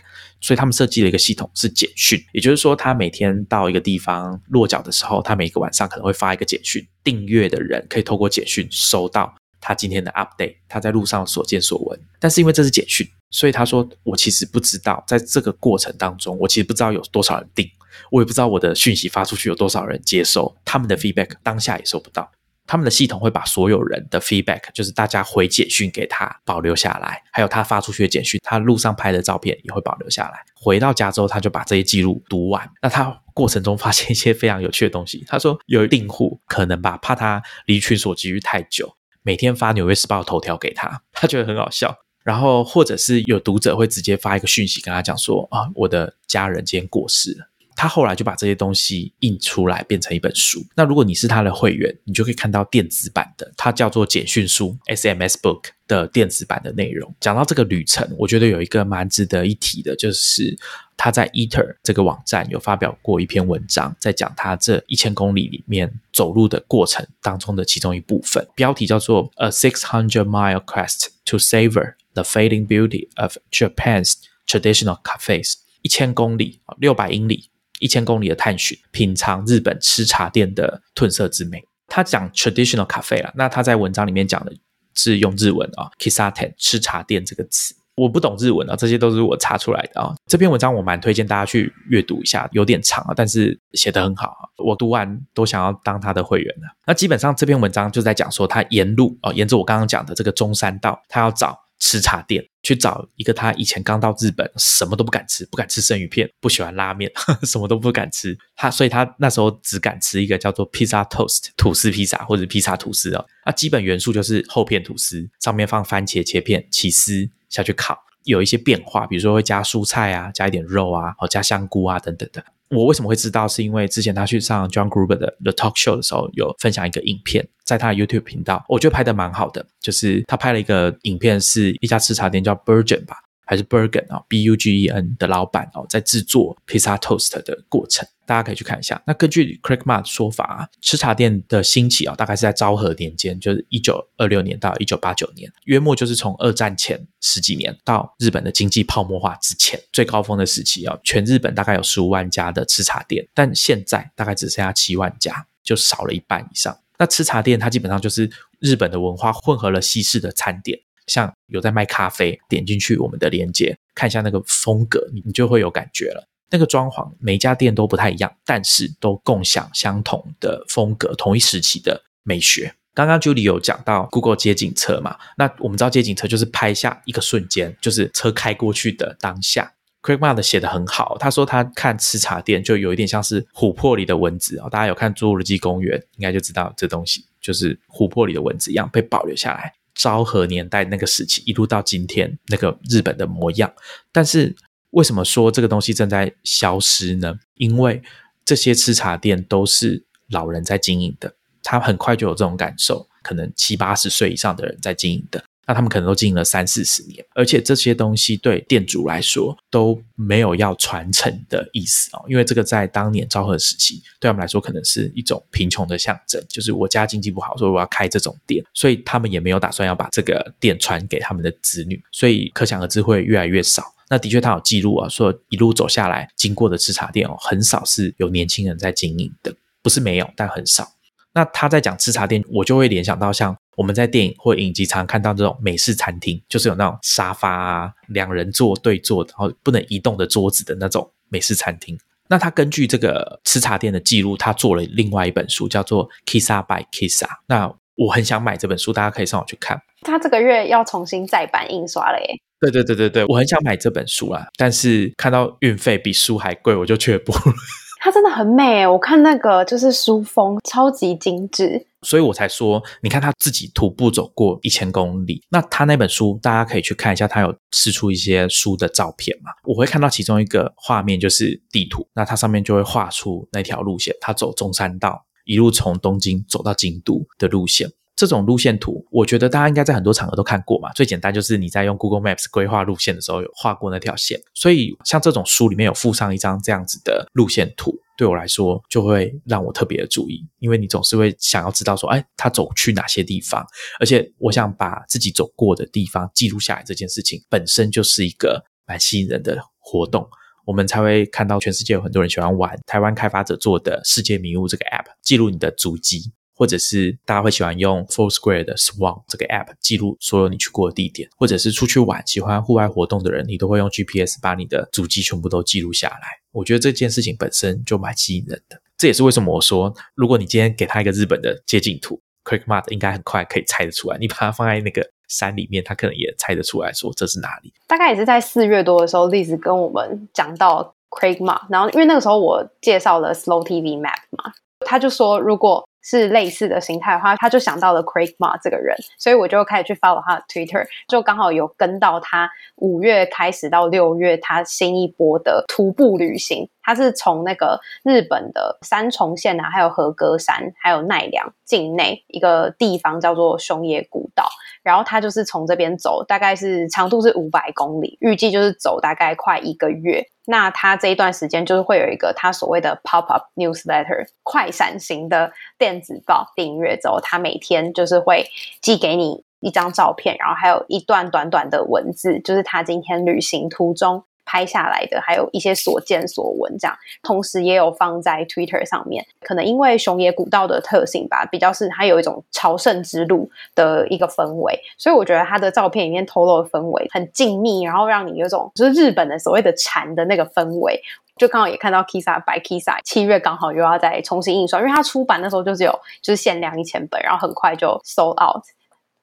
[0.40, 12.00] 所以他们设计了一个系统是简讯，也就是说，他每天到一个地方落脚的时候，他每个晚上可能会发一个简讯，订阅的人可以透过简讯收到他今天的 update，他在路上所见所闻。
[12.20, 17.68] 但是因为这是简讯，所以他说我其实不知道在这个过程当中，我其实不知道有多少人订。
[18.10, 22.30] 我也不知道我的讯息发出去有多少人接收，他们的 feedback 当下也收不到。
[22.70, 30.44] 他们的系统会把所有人的 feedback，就是大家回简讯给他保留下来，还有他发出去的简讯，他路上拍的照片也会保留下来。
[30.54, 32.70] 回到家之后，他就把这些记录读完。
[32.82, 35.24] 那他过程中发现一些非常有趣的东西。
[35.26, 41.96] 他说有订户可能吧，怕他离群所居太久，每天发《纽约时报》头条给他，他觉得很好笑。
[42.22, 47.47] 然后或者是有读者会直接发一个讯息跟他讲说啊，我的家人今天过世了。
[47.78, 50.60] 他后来就把这些东西印出来，变成一本书。
[50.74, 57.14] 那如果你是他的会员，你就可以看到电子版的，它叫做简讯书 （SMS Book） 的电子版的内容。
[57.20, 60.58] 讲到这个旅程，我觉得有一个蛮值得一提的，就是
[60.96, 74.14] 他在 Eater 这个网站有发表过一篇文章，在讲他这一千公里里面走路的过程当中的其中一部分，标题叫做 “A Six Hundred Mile Quest to Savor the Fading Beauty of Japan's
[74.48, 77.50] Traditional Cafes”，一千公里六百英里。
[77.80, 81.62] 一千公里的探寻，品尝日本吃茶店的褪色之美。
[81.86, 84.52] 他讲 traditional cafe 啦，那他在文章里面讲的
[84.94, 87.74] 是用日文啊，kisaten 吃茶店这个词。
[87.96, 90.14] 我不懂日文啊，这些都是我查出来的啊。
[90.26, 94.42] 这篇文章我蛮推荐大家去阅读一下，有点长啊，但是写得很好啊。
[94.58, 96.68] 我读完都想要当他的会员了。
[96.86, 101.58] 那基本上这篇文章就在讲说，他沿路哦，沿着我刚刚讲的这个中山道，他要找。
[101.80, 107.10] 吃茶店去找一个他以前刚到日本什么都不敢吃，不敢吃生鱼片，不喜欢拉面，
[107.44, 108.36] 什么都不敢吃。
[108.54, 113.26] 他所以他那时候只敢吃一个叫做 pizza toast 吐司披萨或者披萨吐司哦。
[113.46, 122.44] 那基本元素就是厚片吐司，上面放番茄切片、起司下去烤，有一些变化，比如说会加蔬菜啊，加一点肉啊，哦加香菇啊等等的。
[122.70, 123.48] 我为什么会知道？
[123.48, 129.66] 是因为之前他去上 John Gruber 的 The Talk Show 的时候，有分享一个影片，在他的 YouTube 频道，我觉得拍的蛮好的。
[129.80, 133.16] 就是他拍了一个影片，是一家吃茶店叫 Bergen 吧。
[133.48, 139.02] 还是 Bergen 啊，B U G E N 的老板哦，在制作 Pizza Toast 的过程，大家可以去看一下。
[139.06, 156.78] 那根据 Craig Ma 的说法啊，吃茶店的兴起啊，大概是在昭和年间，就是一九二六年到一九八九年，约莫就是从二战前十几年到日本的经济泡沫化之前最高峰的时期啊，全日本大概有十五万家的吃茶店，但现在大概只剩下七万家，就少了一半以上。
[156.98, 160.78] 那吃茶店它基本上就是日本的文化混合了西式的餐点。
[161.08, 166.28] 像有在卖咖啡，点进去我们的链接，看一下那个风格，你你就会有感觉了。
[166.50, 172.74] 那个装潢每家店都不太一样，但是都共享相同的风格，同一时期的美学。
[172.94, 175.16] 刚刚 Julie 有讲到 Google 街景车嘛？
[175.36, 179.72] 那我们知道街景车就是拍下一个瞬间，就是车开过去的当下。
[180.00, 184.68] Craig m a r 写的很好，他说他看吃茶店就有一点像是琥珀里的蚊子啊。
[184.68, 189.74] 大家有看《侏罗纪公园》，应该就知道这东西就是琥珀里的蚊子一样被保留下来。
[189.98, 193.70] 昭和年代那个时期，一路到今天那个日本的模样，
[194.12, 194.54] 但是
[194.90, 197.34] 为什么说这个东西正在消失呢？
[197.56, 198.00] 因为
[198.44, 201.34] 这些吃茶店都是老人在经营的，
[201.64, 205.44] 他很快就有这种感受，可能七八十岁以上的人在经营的。
[205.68, 223.84] 那他们可能都经营了三四十年，而且这些东西对店主来说都没有要传承的意思哦，因为这个在当年昭和时期，对他们来说可能是一种贫穷的象征，就是我家经济不好，所以我要开这种店，所以他们也没有打算要把这个店传给他们的子女，所以可想而知会越来越少。
[224.08, 230.90] 那的确他有记录啊，说一路走下来经过的吃茶店哦，很少是有年轻人在经营的，不是没有，但很少。
[231.38, 241.96] 那他在讲吃茶店，我就会联想到像我们在电影或影集常看到这种美式餐厅，就是有那种沙发啊，两人坐对坐，然后不能移动的桌子的那种美式餐厅。
[242.28, 247.26] 那他根据这个吃茶店的记录，他做了另外一本书，叫做《Kissa by Kissa》。
[247.46, 249.80] 那我很想买这本书，大家可以上网去看。
[250.00, 252.34] 他这个月要重新再版印刷了耶！
[252.58, 257.54] 对对对对对，我很想买这本书啊，但是看到运费比书还贵，我就却步了。
[258.00, 269.50] 它真的很美，我看那个就是书封超级精致，所以我才说，你看他自己徒步走过一千公里，那他那本书大家可以去看一下，他有试出一些书的照片嘛？
[269.64, 277.90] 我会看到其中一个画面就是地图，那它上面就会画出那条路线，他走中山道，一路从东京走到京都的路线。
[278.18, 280.90] 这种路线图，我觉得大家应该在很多场合都看过嘛。
[280.92, 284.40] 最简单就是你在用 Google Maps 规划路线的时候，有画过那条线。
[284.54, 293.64] 所以像这种书里面有附上一张这样子的路线图，对我来说就会让我特别的注意，因为你总是会想要知道说，哎，他走去哪些地方，
[294.00, 300.28] 而且我想把自己走过的地方记录下来，这件事情本身就是一个蛮吸引人的活动，
[300.66, 306.32] 我们才会看到全世界有很多人喜欢玩台湾开发者做的世界迷雾这个 App，记录你的足迹。
[306.58, 316.40] 或者是大家会喜欢用 Full Square 的 Swan 这个 App 记录所有你去过的地点，或者是出去玩喜欢户外活动的人，你都会用 GPS 把你的足迹全部都记录下来。
[316.50, 318.80] 我觉得这件事情本身就蛮吸引人的。
[318.96, 324.18] 这也是为什么我说，如果你今天给他一个日本的街景图，Quick Mart 应该很快可以猜得出来。
[324.18, 327.72] 你把它放在那个山里面，他可能也猜得出来说这是哪里。
[327.86, 354.48] 大概也是在四月多的时候，丽子跟我们讲到 Craig Ma，然后因为那个时候我介绍了 Slow TV Map 嘛，他就说如果是类似的形态的话，他就想到了 Craig Ma 这个人，所以我就开始去 follow 他的 Twitter，就刚好有跟到他五月开始到六月他新一波的徒步旅行，他是从那个日本的三重县啊，还有和歌山，还有奈良境内一个地方叫做熊野古道，
[354.82, 360.26] 然后他就是从这边走，大概是长度是五百公里，预计就是走大概快一个月。
[360.50, 368.46] 那他这一段时间就是会有一个他所谓的 pop up newsletter 快闪型的电子报订阅之后，他每天就是会
[368.80, 374.24] 寄给你一张照片，然后还有一段短短的文字，就是他今天旅行途中。
[374.48, 379.22] 拍下来的，还有一些所见所闻，这样，同时也有放在 Twitter 上面。
[379.42, 390.98] 可能因为熊野古道的特性吧，比较是它有一种朝圣之路的一个氛围，所以我觉得它的照片里面透露的氛围很静谧，然后让你有种就是日本的所谓的禅的那个氛围。
[391.36, 398.64] 就刚好也看到 Kisa 白 Kisa 七月刚好又要再重新印刷，因为它出版的时候就只有就是限量一千本，然后很快就 sold out。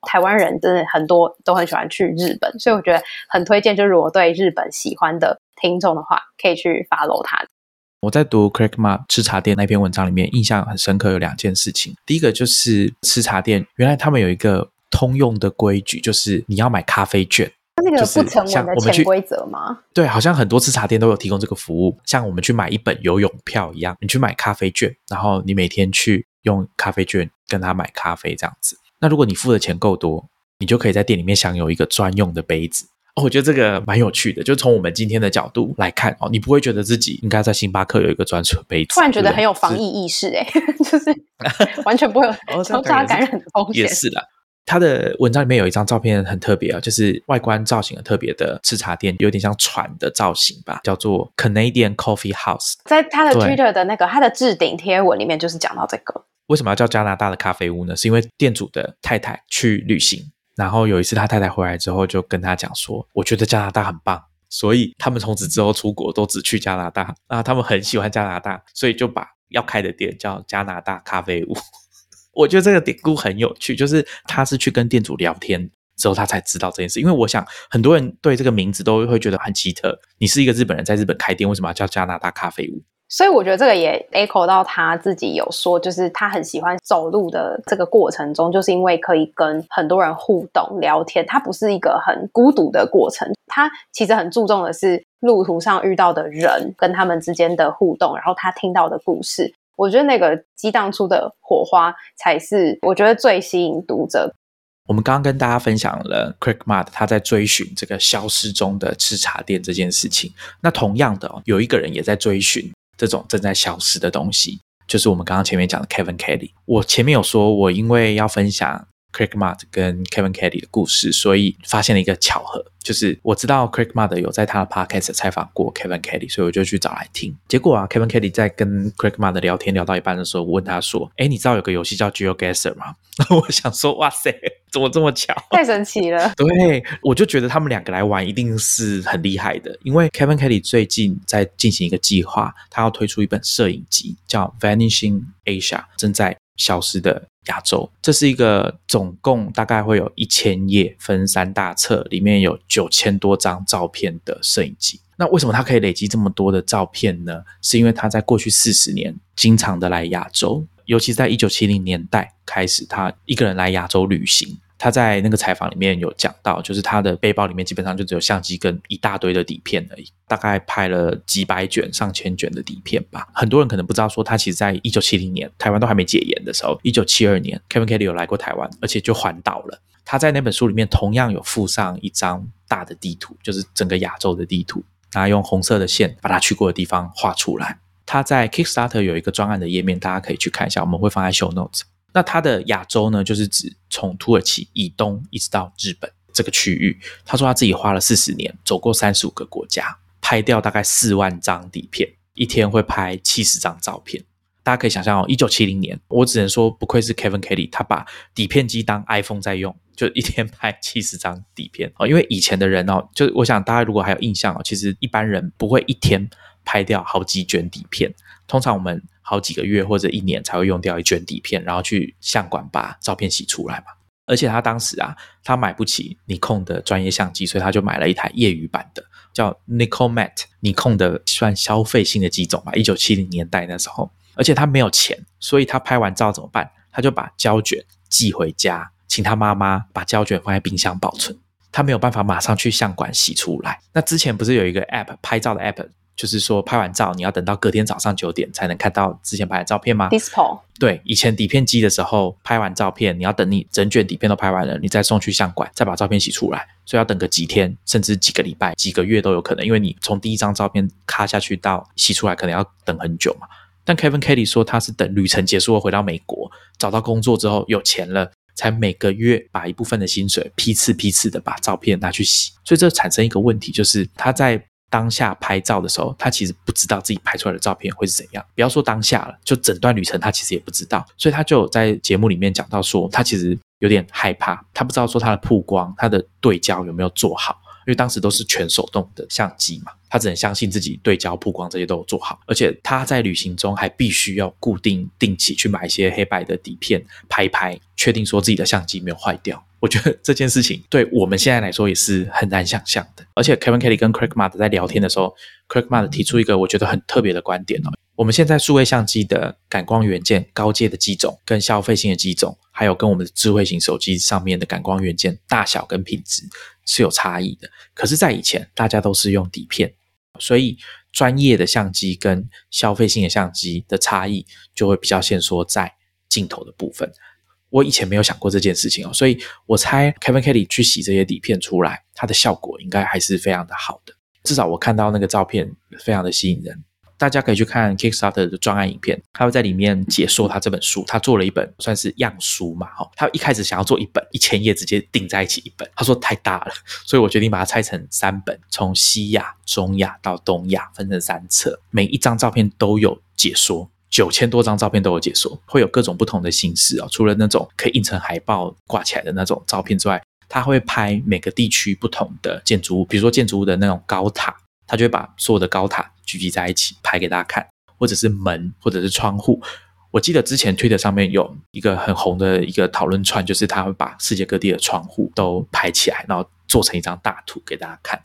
[0.06, 3.76] 台湾人真的很多都很喜欢去日本，所以我觉得很推荐。
[3.76, 7.44] 就是如果对日本喜欢的听众的话，可以去 follow 他。
[8.02, 11.96] 我在读 Craig Ma 吃茶店那篇文章里面，印象很深刻有两件事情。
[12.06, 17.52] 第一个就是吃茶店，原来他们有一个通用的规矩，就是你要买咖啡券。
[17.84, 19.80] 那个不成文的潜规则吗？
[19.94, 21.98] 对，好像很多吃茶店都有提供这个服务。
[22.06, 28.78] 像我们去买一本游泳票一样，你去买咖啡券，然后你每天去用咖啡券跟他买咖啡这样子。
[29.06, 30.28] 那如果你付的钱够多，
[30.58, 33.22] 你就可以在店里面享有一个专用的杯子哦。
[33.22, 40.44] 我觉得这个蛮有趣的，就从我们今天的角度来看哦，你不会觉得自己应该在星巴克有一个专属杯子，突然觉得很有防疫意识哎，
[40.84, 41.16] 就是
[41.86, 43.84] 完全不会有交叉感染的风险。
[43.84, 44.20] 也是的，
[44.66, 52.74] 他的文章里面有一张照片很特别啊，就是外观造型很特别的吃茶店，有点像船的造型吧，叫做 Canadian Coffee House。
[52.86, 56.26] 在他的 Twitter 的那个他的置顶贴文里面，就是讲到这个。
[56.48, 57.96] 为什么要叫加拿大的咖啡屋呢？
[57.96, 60.20] 是因为店主的太太去旅行，
[60.56, 67.14] 然后有一次他太太回来之后，就跟他讲说：“我觉得加拿大很棒。”所以他们从此之后出国都只去加拿大。
[67.28, 71.58] 那他们很喜欢加拿大，所以就把要开的店叫加拿大咖啡屋。
[72.32, 77.00] 我觉得这个典故很有趣，就是他是去跟店主聊天之后，他才知道这件事。
[77.00, 80.00] 因为我想很多人对这个名字都会觉得很奇特。
[80.20, 82.84] 你是一个日本人，在日本开店，为什么要叫加拿大咖啡屋？
[83.08, 93.32] 所以我觉得这个也 echo 到他自己有说，就是他很喜欢走路的这个过程中，就是因为可以跟很多人互动聊天，他不是一个很孤独的过程。
[93.48, 99.54] 他其实很注重的是路途上遇到的人跟他们之间的互动，然后他听到的故事。
[99.78, 104.34] 我觉得那个激荡出的火花才是我觉得最吸引读者。
[104.88, 110.32] 我们刚刚跟大家分享了 Craig Mud 他在追寻这个消失中的吃茶店这件事情。
[110.62, 112.72] 那同样的，有一个人也在追寻。
[112.98, 116.52] 这种正在消失的东西，就是我们刚刚前面讲的 Kevin Kelly。
[116.66, 122.66] 我前面有说，我因为要分享 Craig Mud 跟 Kevin Kelly 的故事，所以发现了一个巧合。
[122.84, 127.36] 就是我知道 Craig Mother 有在他的 podcast 采访过 Kevin Kelly，所以我就去找来听。
[127.48, 132.96] 结果啊，Kevin Kelly 在跟 Craig Mother 聊天聊到一半的时候，我问他说：“哎，你知道有个游戏叫 GeoGuessr 吗？”
[133.32, 134.32] 我想说：“哇塞，
[134.72, 135.34] 怎么这么巧？
[135.50, 147.28] 太神奇了！”对，我就觉得他们两个来玩一定是很厉害的，因为 Kevin Kelly 最近在进行一个计划，他要推出一本摄影集，叫 Vanishing Asia，正在消失的。
[147.48, 155.00] 亚洲，这是一个总共大概会有一千页，分三大册，里面有九千多张照片的摄影集。
[155.16, 157.44] 那为什么他可以累积这么多的照片呢？
[157.62, 164.58] 是因为他在过去四十年经常的来亚洲，尤其是在一九七零年代开始，他一个人来亚洲旅行。
[164.78, 173.28] 他在那个采访里面有讲到，就是他的背包里面基本上就只有相机跟一大堆的底片而已，大概拍了几百卷、上千卷的底片吧。
[173.34, 179.82] 很多人可能不知道，说他其实在一九七零年台湾都还没解严的时候，一九七二年 Kevin Kelly 有来过台湾，而且就环岛了。
[180.04, 187.80] 他在那本书里面同样有附上一张大的地图，就是整个亚洲的地图，他用红色的线把他去过的地方画出来。
[188.06, 191.82] 他在 Kickstarter 有一个专案的页面，大家可以去看一下，我们会放在 Show Notes。
[192.16, 196.98] 那他的亚洲呢，就是指从土耳其以东一直到日本这个区域。
[197.26, 204.24] 他说他自己花了四十年，走过三十五个国家，拍掉大概四万张底片，一天会拍七十张照片。
[204.64, 212.08] 大家可以想象哦，一九七零年，我只能说不愧是 Kevin Kelly，他把底片机当 iPhone 在用，就一天拍七十张底片哦。
[212.08, 216.30] 因为以前的人哦，就我想大家如果还有印象哦，其实一般人不会一天
[216.64, 218.12] 拍掉好几卷底片，
[218.48, 219.02] 通常我们。
[219.28, 223.86] 好几个月或者一年才会用掉一卷底片，然后去相馆把照片洗出来嘛。
[224.28, 229.04] 而且他当时啊，他买不起尼控的专业相机，所以他就买了一台业余版的。
[229.34, 236.70] 叫 Nicomet 尼控的算消费性的机种吧，一九七零年代那时候，而且他没有钱，所以他拍完照怎么办？
[236.92, 241.36] 他就把胶卷寄回家，请他妈妈把胶卷放在冰箱保存。
[241.72, 243.82] 他没有办法马上去相馆洗出来。
[243.92, 263.48] 那之前不是有一个 App 拍照的 App，就是说拍完照你要等到隔天早上九点才能看到之前拍的照片吗 d i s p o 对，以前底片机的时候拍完照片，你要等你整卷底片都拍完了，你再送去相馆，再把照片洗出来，所以要等个几天，甚至几个礼拜、几个月都有可能，因为你从第一张照片咔下去到洗出来，可能要等很久嘛。
[263.84, 268.32] 但 Kevin Kelly 说他是等旅程结束后回到美国，找到工作之后有钱了。
[268.58, 274.58] 才每个月把一部分的薪水批次批次的把照片拿去洗，所以这产生一个问题，就是他在
[274.90, 278.46] 当下拍照的时候，他其实不知道自己拍出来的照片会是怎样。
[278.56, 287.60] 不要说当下了，就整段旅程他其实也不知道，所以他就在节目里面讲到说，他其实有点害怕，他不知道说他的曝光、他的对焦有没有做好。
[287.86, 299.64] 因为当时都是全手动的相机嘛，他只能相信自己对焦、曝光这些都有做好，而且他在旅行中还必须要固定、定期去买一些黑白的底片拍拍，确定说自己的相机没有坏掉。
[299.80, 303.24] 我觉得这件事情对我们现在来说也是很难想象的。
[303.36, 305.36] 而且 Kevin Kelly 跟 Craig m a r t 在聊天的时候
[305.70, 307.92] ，Craig m a r t 提出一个我觉得很特别的观点哦。
[308.16, 316.44] 我们现在数位相机的感光元件高阶的机种，跟消费性的机种，还有跟我们的智慧型手机上面的感光元件大小跟品质
[316.86, 317.70] 是有差异的。
[317.94, 319.94] 可是，在以前大家都是用底片，
[320.40, 320.78] 所以
[321.12, 325.94] 专业的相机跟消费性的相机的差异就会比较限缩在
[326.30, 327.12] 镜头的部分。
[327.70, 334.14] 我以前没有想过这件事情哦，所以我猜 Kevin Kelly 去洗这些底片出来，它的效果应该还是非常的好的。
[334.44, 336.82] 至少我看到那个照片非常的吸引人。
[337.18, 341.04] 大家可以去看 Kickstarter 的专案影片，他会在里面解说他这本书。
[341.08, 343.10] 他做了一本算是样书嘛，哈。
[343.16, 346.72] 他一开始想要做一本一千页直接订在一起一本，他说太大了，
[347.06, 357.08] 所以我决定把它拆成三本，从西亚、中亚到东亚分成三册，每一张照片都有解说，九千多张照片都有解说，会有各种不同的形式啊。
[357.10, 364.54] 除了那种可以印成海报挂起来的那种照片之外，他会拍每个地区不同的建筑物，比如说建筑物的那种高塔。
[364.88, 367.68] 他就会把所有的高塔聚集在一起拍给大家看，
[367.98, 369.62] 或者是门，或者是窗户。
[370.12, 378.22] 我记得之前推特上面有一个很红的一个讨论串，就是他会把世界各地的窗户都拍起来，然后做成一张大图给大家看，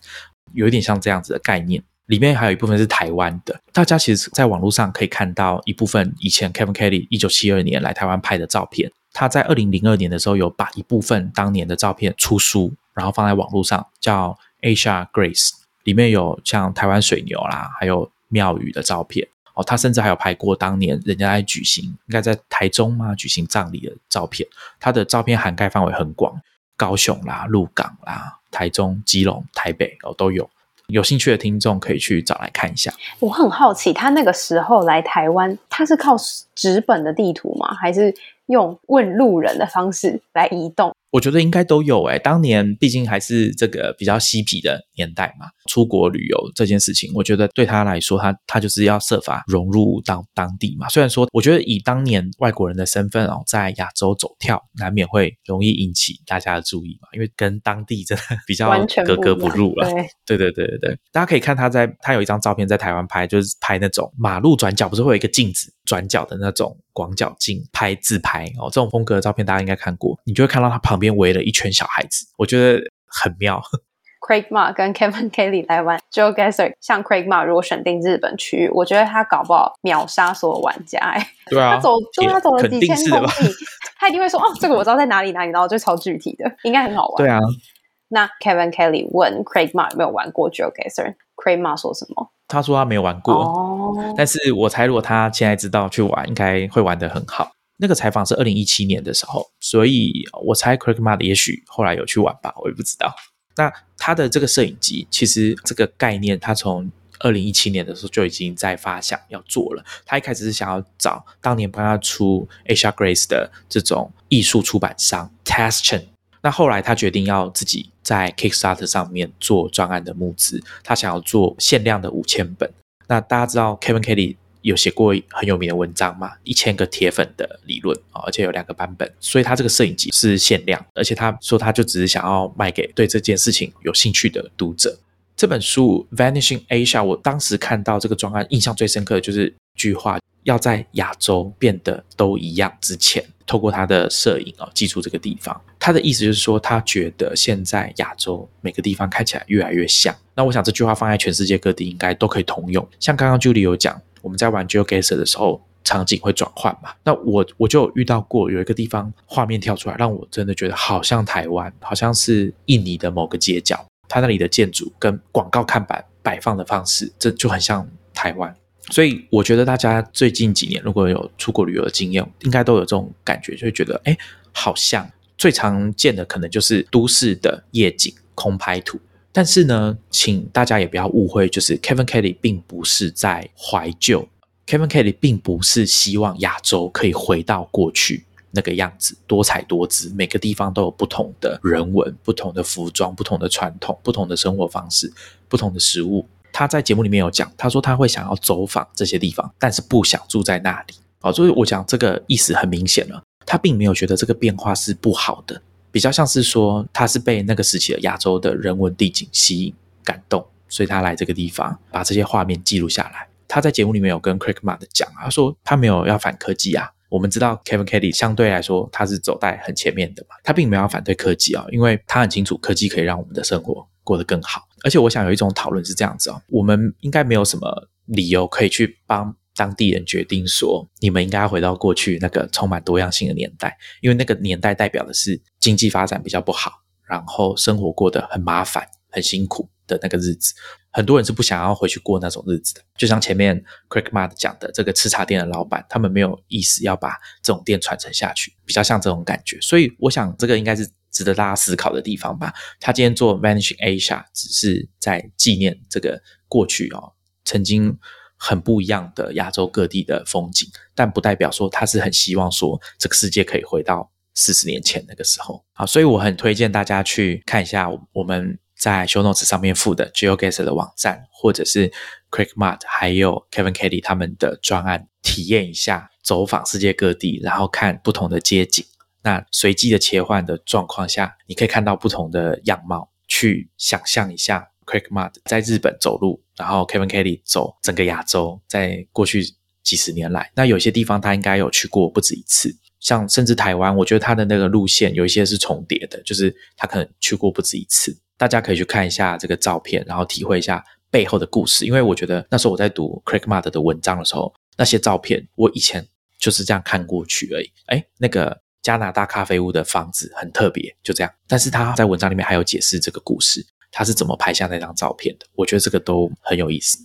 [0.53, 1.83] 有一点像这样子的概念。
[2.07, 8.91] 里面还有一部分是台湾的，大家其实在网络上可以看到一部分以前 Kevin Kelly 一九七二年来台湾拍的照片。
[9.13, 15.51] 他在二零零二年的时候有把一部分当年的照片出书，然后放在网络上，叫 Asia Grace。
[15.85, 19.65] 里面有像台湾水牛啦，还有庙宇的照片哦。
[19.65, 24.49] 他甚至还有拍过当年人家在举行，应该在台中嘛举行葬礼的照片。
[24.79, 26.41] 他的照片涵盖范围很广，
[26.77, 30.49] 高雄啦、鹿港啦、台中、基隆、台北哦都有。
[30.89, 32.93] 有兴趣的听众可以去找来看一下。
[33.21, 36.17] 我很好奇，他那个时候来台湾，他是靠
[36.57, 37.73] 纸本的地图吗？
[37.75, 38.13] 还是
[38.47, 40.93] 用问路人的方式来移动？
[41.11, 50.89] 我觉得应该都有诶，当年毕竟还是这个比较嬉皮的年代嘛，出国旅游这件事情，我觉得对他来说，他他就是要设法融入到当地嘛。
[50.89, 58.71] 虽然说，我觉得以当年外国人的身份哦，在亚洲走跳，难免会容易引起大家的注意嘛，因为跟当地真的 比较
[59.05, 59.91] 格格不入了。
[60.25, 71.01] 对对对对对，大家可以看他在他有一张照片在台湾拍，就是拍那种马路转角不是会有一个镜子转角的那种广角镜拍自拍哦，这种风格的照片大家应该看过，你就会看到他旁。
[71.01, 73.59] 边围了一圈小孩子，我觉得很妙。
[74.21, 80.99] Craig Ma 跟 Kevin Kelly 来玩 Joe Gasser，像 Craig Ma 如果选定日本区域，我觉得他搞不好秒杀所有玩家。
[80.99, 83.27] 哎，对啊，他走，就他走了几千公里，
[83.99, 87.17] 他一定会说：“哦，这个我知道在哪里哪里。”然后就超具体的，应该很好玩。
[87.17, 87.41] 对啊，
[88.13, 92.31] 那 Kevin Kelly 问 Craig Ma 有没有玩过 Joe Gasser，Craig Ma 说什么？
[92.47, 93.70] 他说他没有玩过，哦，
[94.17, 97.51] 但是我猜如果他现在知道去玩，应该会玩的很好。
[97.79, 103.15] 那个采访是二零一七年的时候，所以我猜 Craig m a r 也许后来有去玩吧，我也不知道。
[103.57, 109.85] 那他的这个摄影机，其实这个概念，他从二零一七年的时候就已经在发想要做了。
[110.05, 116.05] 他一开始是想要找当年帮他出 Asia Grace 的这种艺术出版商 Testion。
[116.43, 122.71] 那后来他决定要自己在 Kickstarter 上面做专案的募资，他想要做限量的五千本。
[123.11, 124.37] 那大家知道 Kevin Kelly。
[124.63, 126.33] 有写过很有名的文章嘛？
[126.45, 134.99] 一千个铁粉的理论啊，而且有两个版本，所以他这个摄影机是限量，而且他说他就只是想要卖给对这件事情有兴趣的读者。
[135.35, 145.61] 这本书《Vanishing Asia》，我当时看到这个专案，印象最深刻的就是一句话：要在亚洲变得都一样之前，透过他的摄影哦，记住这个地方。
[145.81, 150.15] 他的意思就是说，他觉得现在亚洲每个地方看起来越来越像。
[150.37, 152.87] 那我想这句话放在全世界各地应该都可以通用。
[153.01, 155.61] 像刚刚 Julie 有讲，我们在玩 GeoGuessr 的时候。
[155.83, 156.91] 场景会转换嘛？
[157.03, 168.55] 那我我就有遇到过，有一个地方画面跳出来，让我真的觉得好像台湾，好像是印尼的某个街角，它那里的建筑跟广告看板摆放的方式，这就很像台湾。
[168.91, 174.17] 所以我觉得大家最近几年如果有出国旅游的经验，应该都有这种感觉，就会觉得哎，
[174.53, 178.99] 好像最常见的可能就是都市的夜景空拍图。
[179.33, 184.29] 但是呢，请大家也不要误会，就是 Kevin Kelly 并不是在怀旧。
[184.67, 195.13] Kevin Kelly 并不是希望亚洲可以回到过去那个样子，多彩多姿，每个地方都有不同的人文、不同的服装、不同的传统、不同的生活方式、
[195.49, 196.27] 不同的食物。
[196.53, 200.95] 他在节目里面有讲，他说他会想要走访这些地方，但是不想住在那里。
[201.21, 213.29] 哦，所以我讲这个意思很明显了，他并没有觉得这个变化是不好的，比较像是说他是被那个时期的亚洲的人文地景吸引、感动，所以他来这个地方把这些画面记录下来。
[213.47, 216.89] 他在节目里面有跟 Craig m a r 讲，他说他没有要反科技啊。
[217.11, 224.69] 我们知道 Kevin Kelly 相对来说他是走在很前面的嘛，他并没有要反对科技啊，因为他很清楚科技可以让我们的生活过得更好。
[224.85, 236.73] 而且我想有一种讨论是这样子哦，我们应该没有什么理由可以去帮当地人决定说你们应该回到过去那个充满多样性的年代，因为那个年代代表的是经济发展比较不好，
[237.07, 240.55] 然后生活过得很麻烦、很辛苦的那个日子。
[240.93, 247.11] 很多人是不想要回去过那种日子的，就像前面 Craig m a r 讲的，这个吃茶店的老板，他们没有意思要把
[247.43, 249.57] 这种店传承下去，比较像这种感觉。
[249.61, 250.91] 所以我想，这个应该是
[251.21, 252.51] 值得大家思考的地方吧。
[252.81, 256.19] 他今天做 Vanishing Asia，只是在纪念这个
[256.49, 257.13] 过去哦，
[257.45, 257.95] 曾经
[258.37, 265.63] 很不一样的亚洲各地的风景，但不代表说他是很希望说这个世界可以回到四十年前那个时候。
[265.73, 268.59] 好，所以我很推荐大家去看一下我们。
[268.81, 271.93] 在 show notes 上面附的 GeoGuessr 的网站，或者是
[272.31, 278.83] Craig Mart 还有 Kevin Kelly 他们的专案，体验一下走访世界各地，然后看不同的街景。
[279.23, 289.45] 那随机的切换的状况下，你可以看到不同的样貌，去想象一下 Craig Mart 在日本走路，然后 Kevin Kelly 走整个亚洲，在过去
[289.83, 298.17] 几十年来，那有些地方他应该有去过不止一次，像甚至台湾，我觉得他的那个路线有一些是重叠的，就是他可能去过不止一次。
[298.37, 301.85] 大家可以去看一下这个照片，然后体会一下背后的故事。
[301.85, 306.07] 因为我觉得那时候我在读 Craig Mart 的文章的时候，那些照片我以前
[306.39, 307.71] 就是这样看过去而已。
[307.87, 311.33] 哎，那个加拿大咖啡屋的房子很特别，就这样。
[311.47, 315.47] 但是他在文章里面还有解释这个故事，他是怎么拍下那张照片的。
[315.55, 316.99] 我觉得这个都很有意思。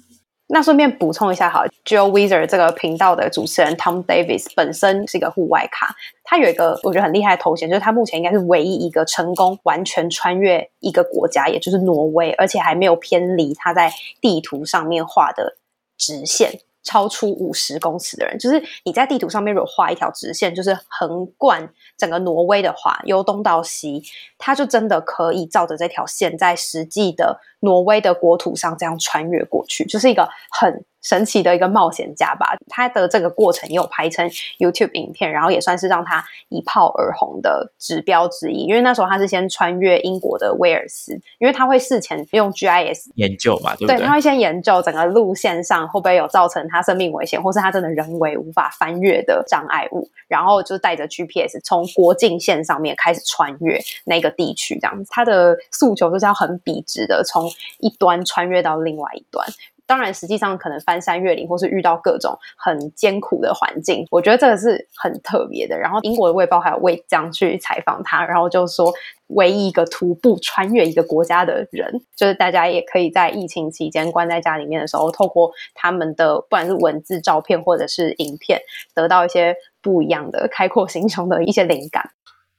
[0.48, 15.58] 那顺便补充一下，好，Joe Wizard 这个频道的主持人 Tom Davis 本身是一个户外咖，他有一个我觉得很厉害的头衔，就是他目前应该是唯一一个成功完全穿越一个国家，也就是挪威，而且还没有偏离他在地图上面画的
[15.98, 16.60] 直线。
[16.86, 24.02] 超出五十公尺的人，就是你在地图上面如果画一条直线，就是横贯整个挪威的话，由东到西，
[24.38, 30.86] 它就真的可以照着这条线，在实际的挪威的国土上这样穿越过去，就是一个很。
[31.06, 34.28] 神奇的一个冒险家吧，他的这个过程也有拍成
[34.58, 38.64] YouTube 影片，然后也算是让他一炮而红的指标之一。
[38.66, 44.00] 因为那时候他是先穿越英国的威尔斯，因为他会事前用 GIS 研究嘛，对不对？
[44.00, 55.08] 他会先研究整个路线上会不会有造成他生命危险，或是他真的人为无法翻越的障碍物，然后就带着 GPS 从国境线上面开始穿越那个地区，这样子。
[55.12, 57.48] 他的诉求就是要很笔直的从
[57.78, 59.46] 一端穿越到另外一端。
[59.88, 65.78] 当然，实际上可能翻山越岭，或是遇到各种很艰苦的环境，我觉得这个是很特别的。
[65.78, 68.94] 然后，英国的《卫报》还有为这样去采访他，然后就说，
[69.28, 78.60] 唯一一个徒步穿越一个国家的人，就是大家也可以在疫情期间关在家里面的时候，透过他们的不管是文字、照片或者是影片，
[78.94, 82.10] 得到一些不一样的开阔心胸的一些灵感。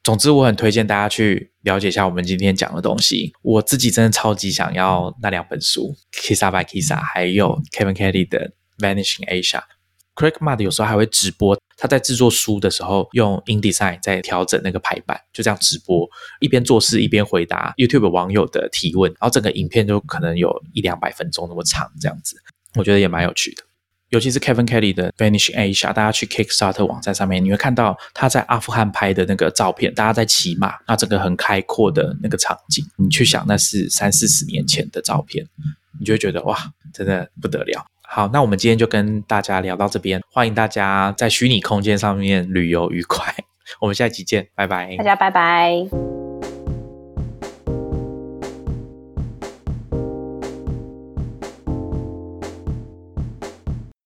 [0.06, 3.32] 总之，我很推荐大家去了解一下我们今天讲的东西。
[3.42, 9.60] 我自己真的超级想要那两本书，Kisa by Kisa，还有 Kevin Kelly 的 Vanishing Asia。
[10.14, 22.36] Craig Mud 有时候还会直播，他在制作书的时候用 InDesign 在调整那个排版，就这样直播，一边做事一边回答 YouTube 网友的提问，然后整个影片就可能有一两百分钟那么长，这样子，
[22.76, 23.64] 我觉得也蛮有趣的。
[24.10, 35.44] 尤其是 Kevin Kelly 的 Vanish Asia，大家去 Kickstarter 网站上面，你会看到他在阿富汗拍的那个照片，大家在骑马，那整个很开阔的那个场景，你去想那是三四十年前的照片，
[35.98, 36.56] 你就会觉得哇，
[36.92, 37.84] 真的不得了。
[38.02, 43.34] 好，那我们今天就跟大家聊到这边，欢迎大家在虚拟空间上面旅游愉快，
[43.80, 46.15] 我们下期见，拜拜，大家拜拜。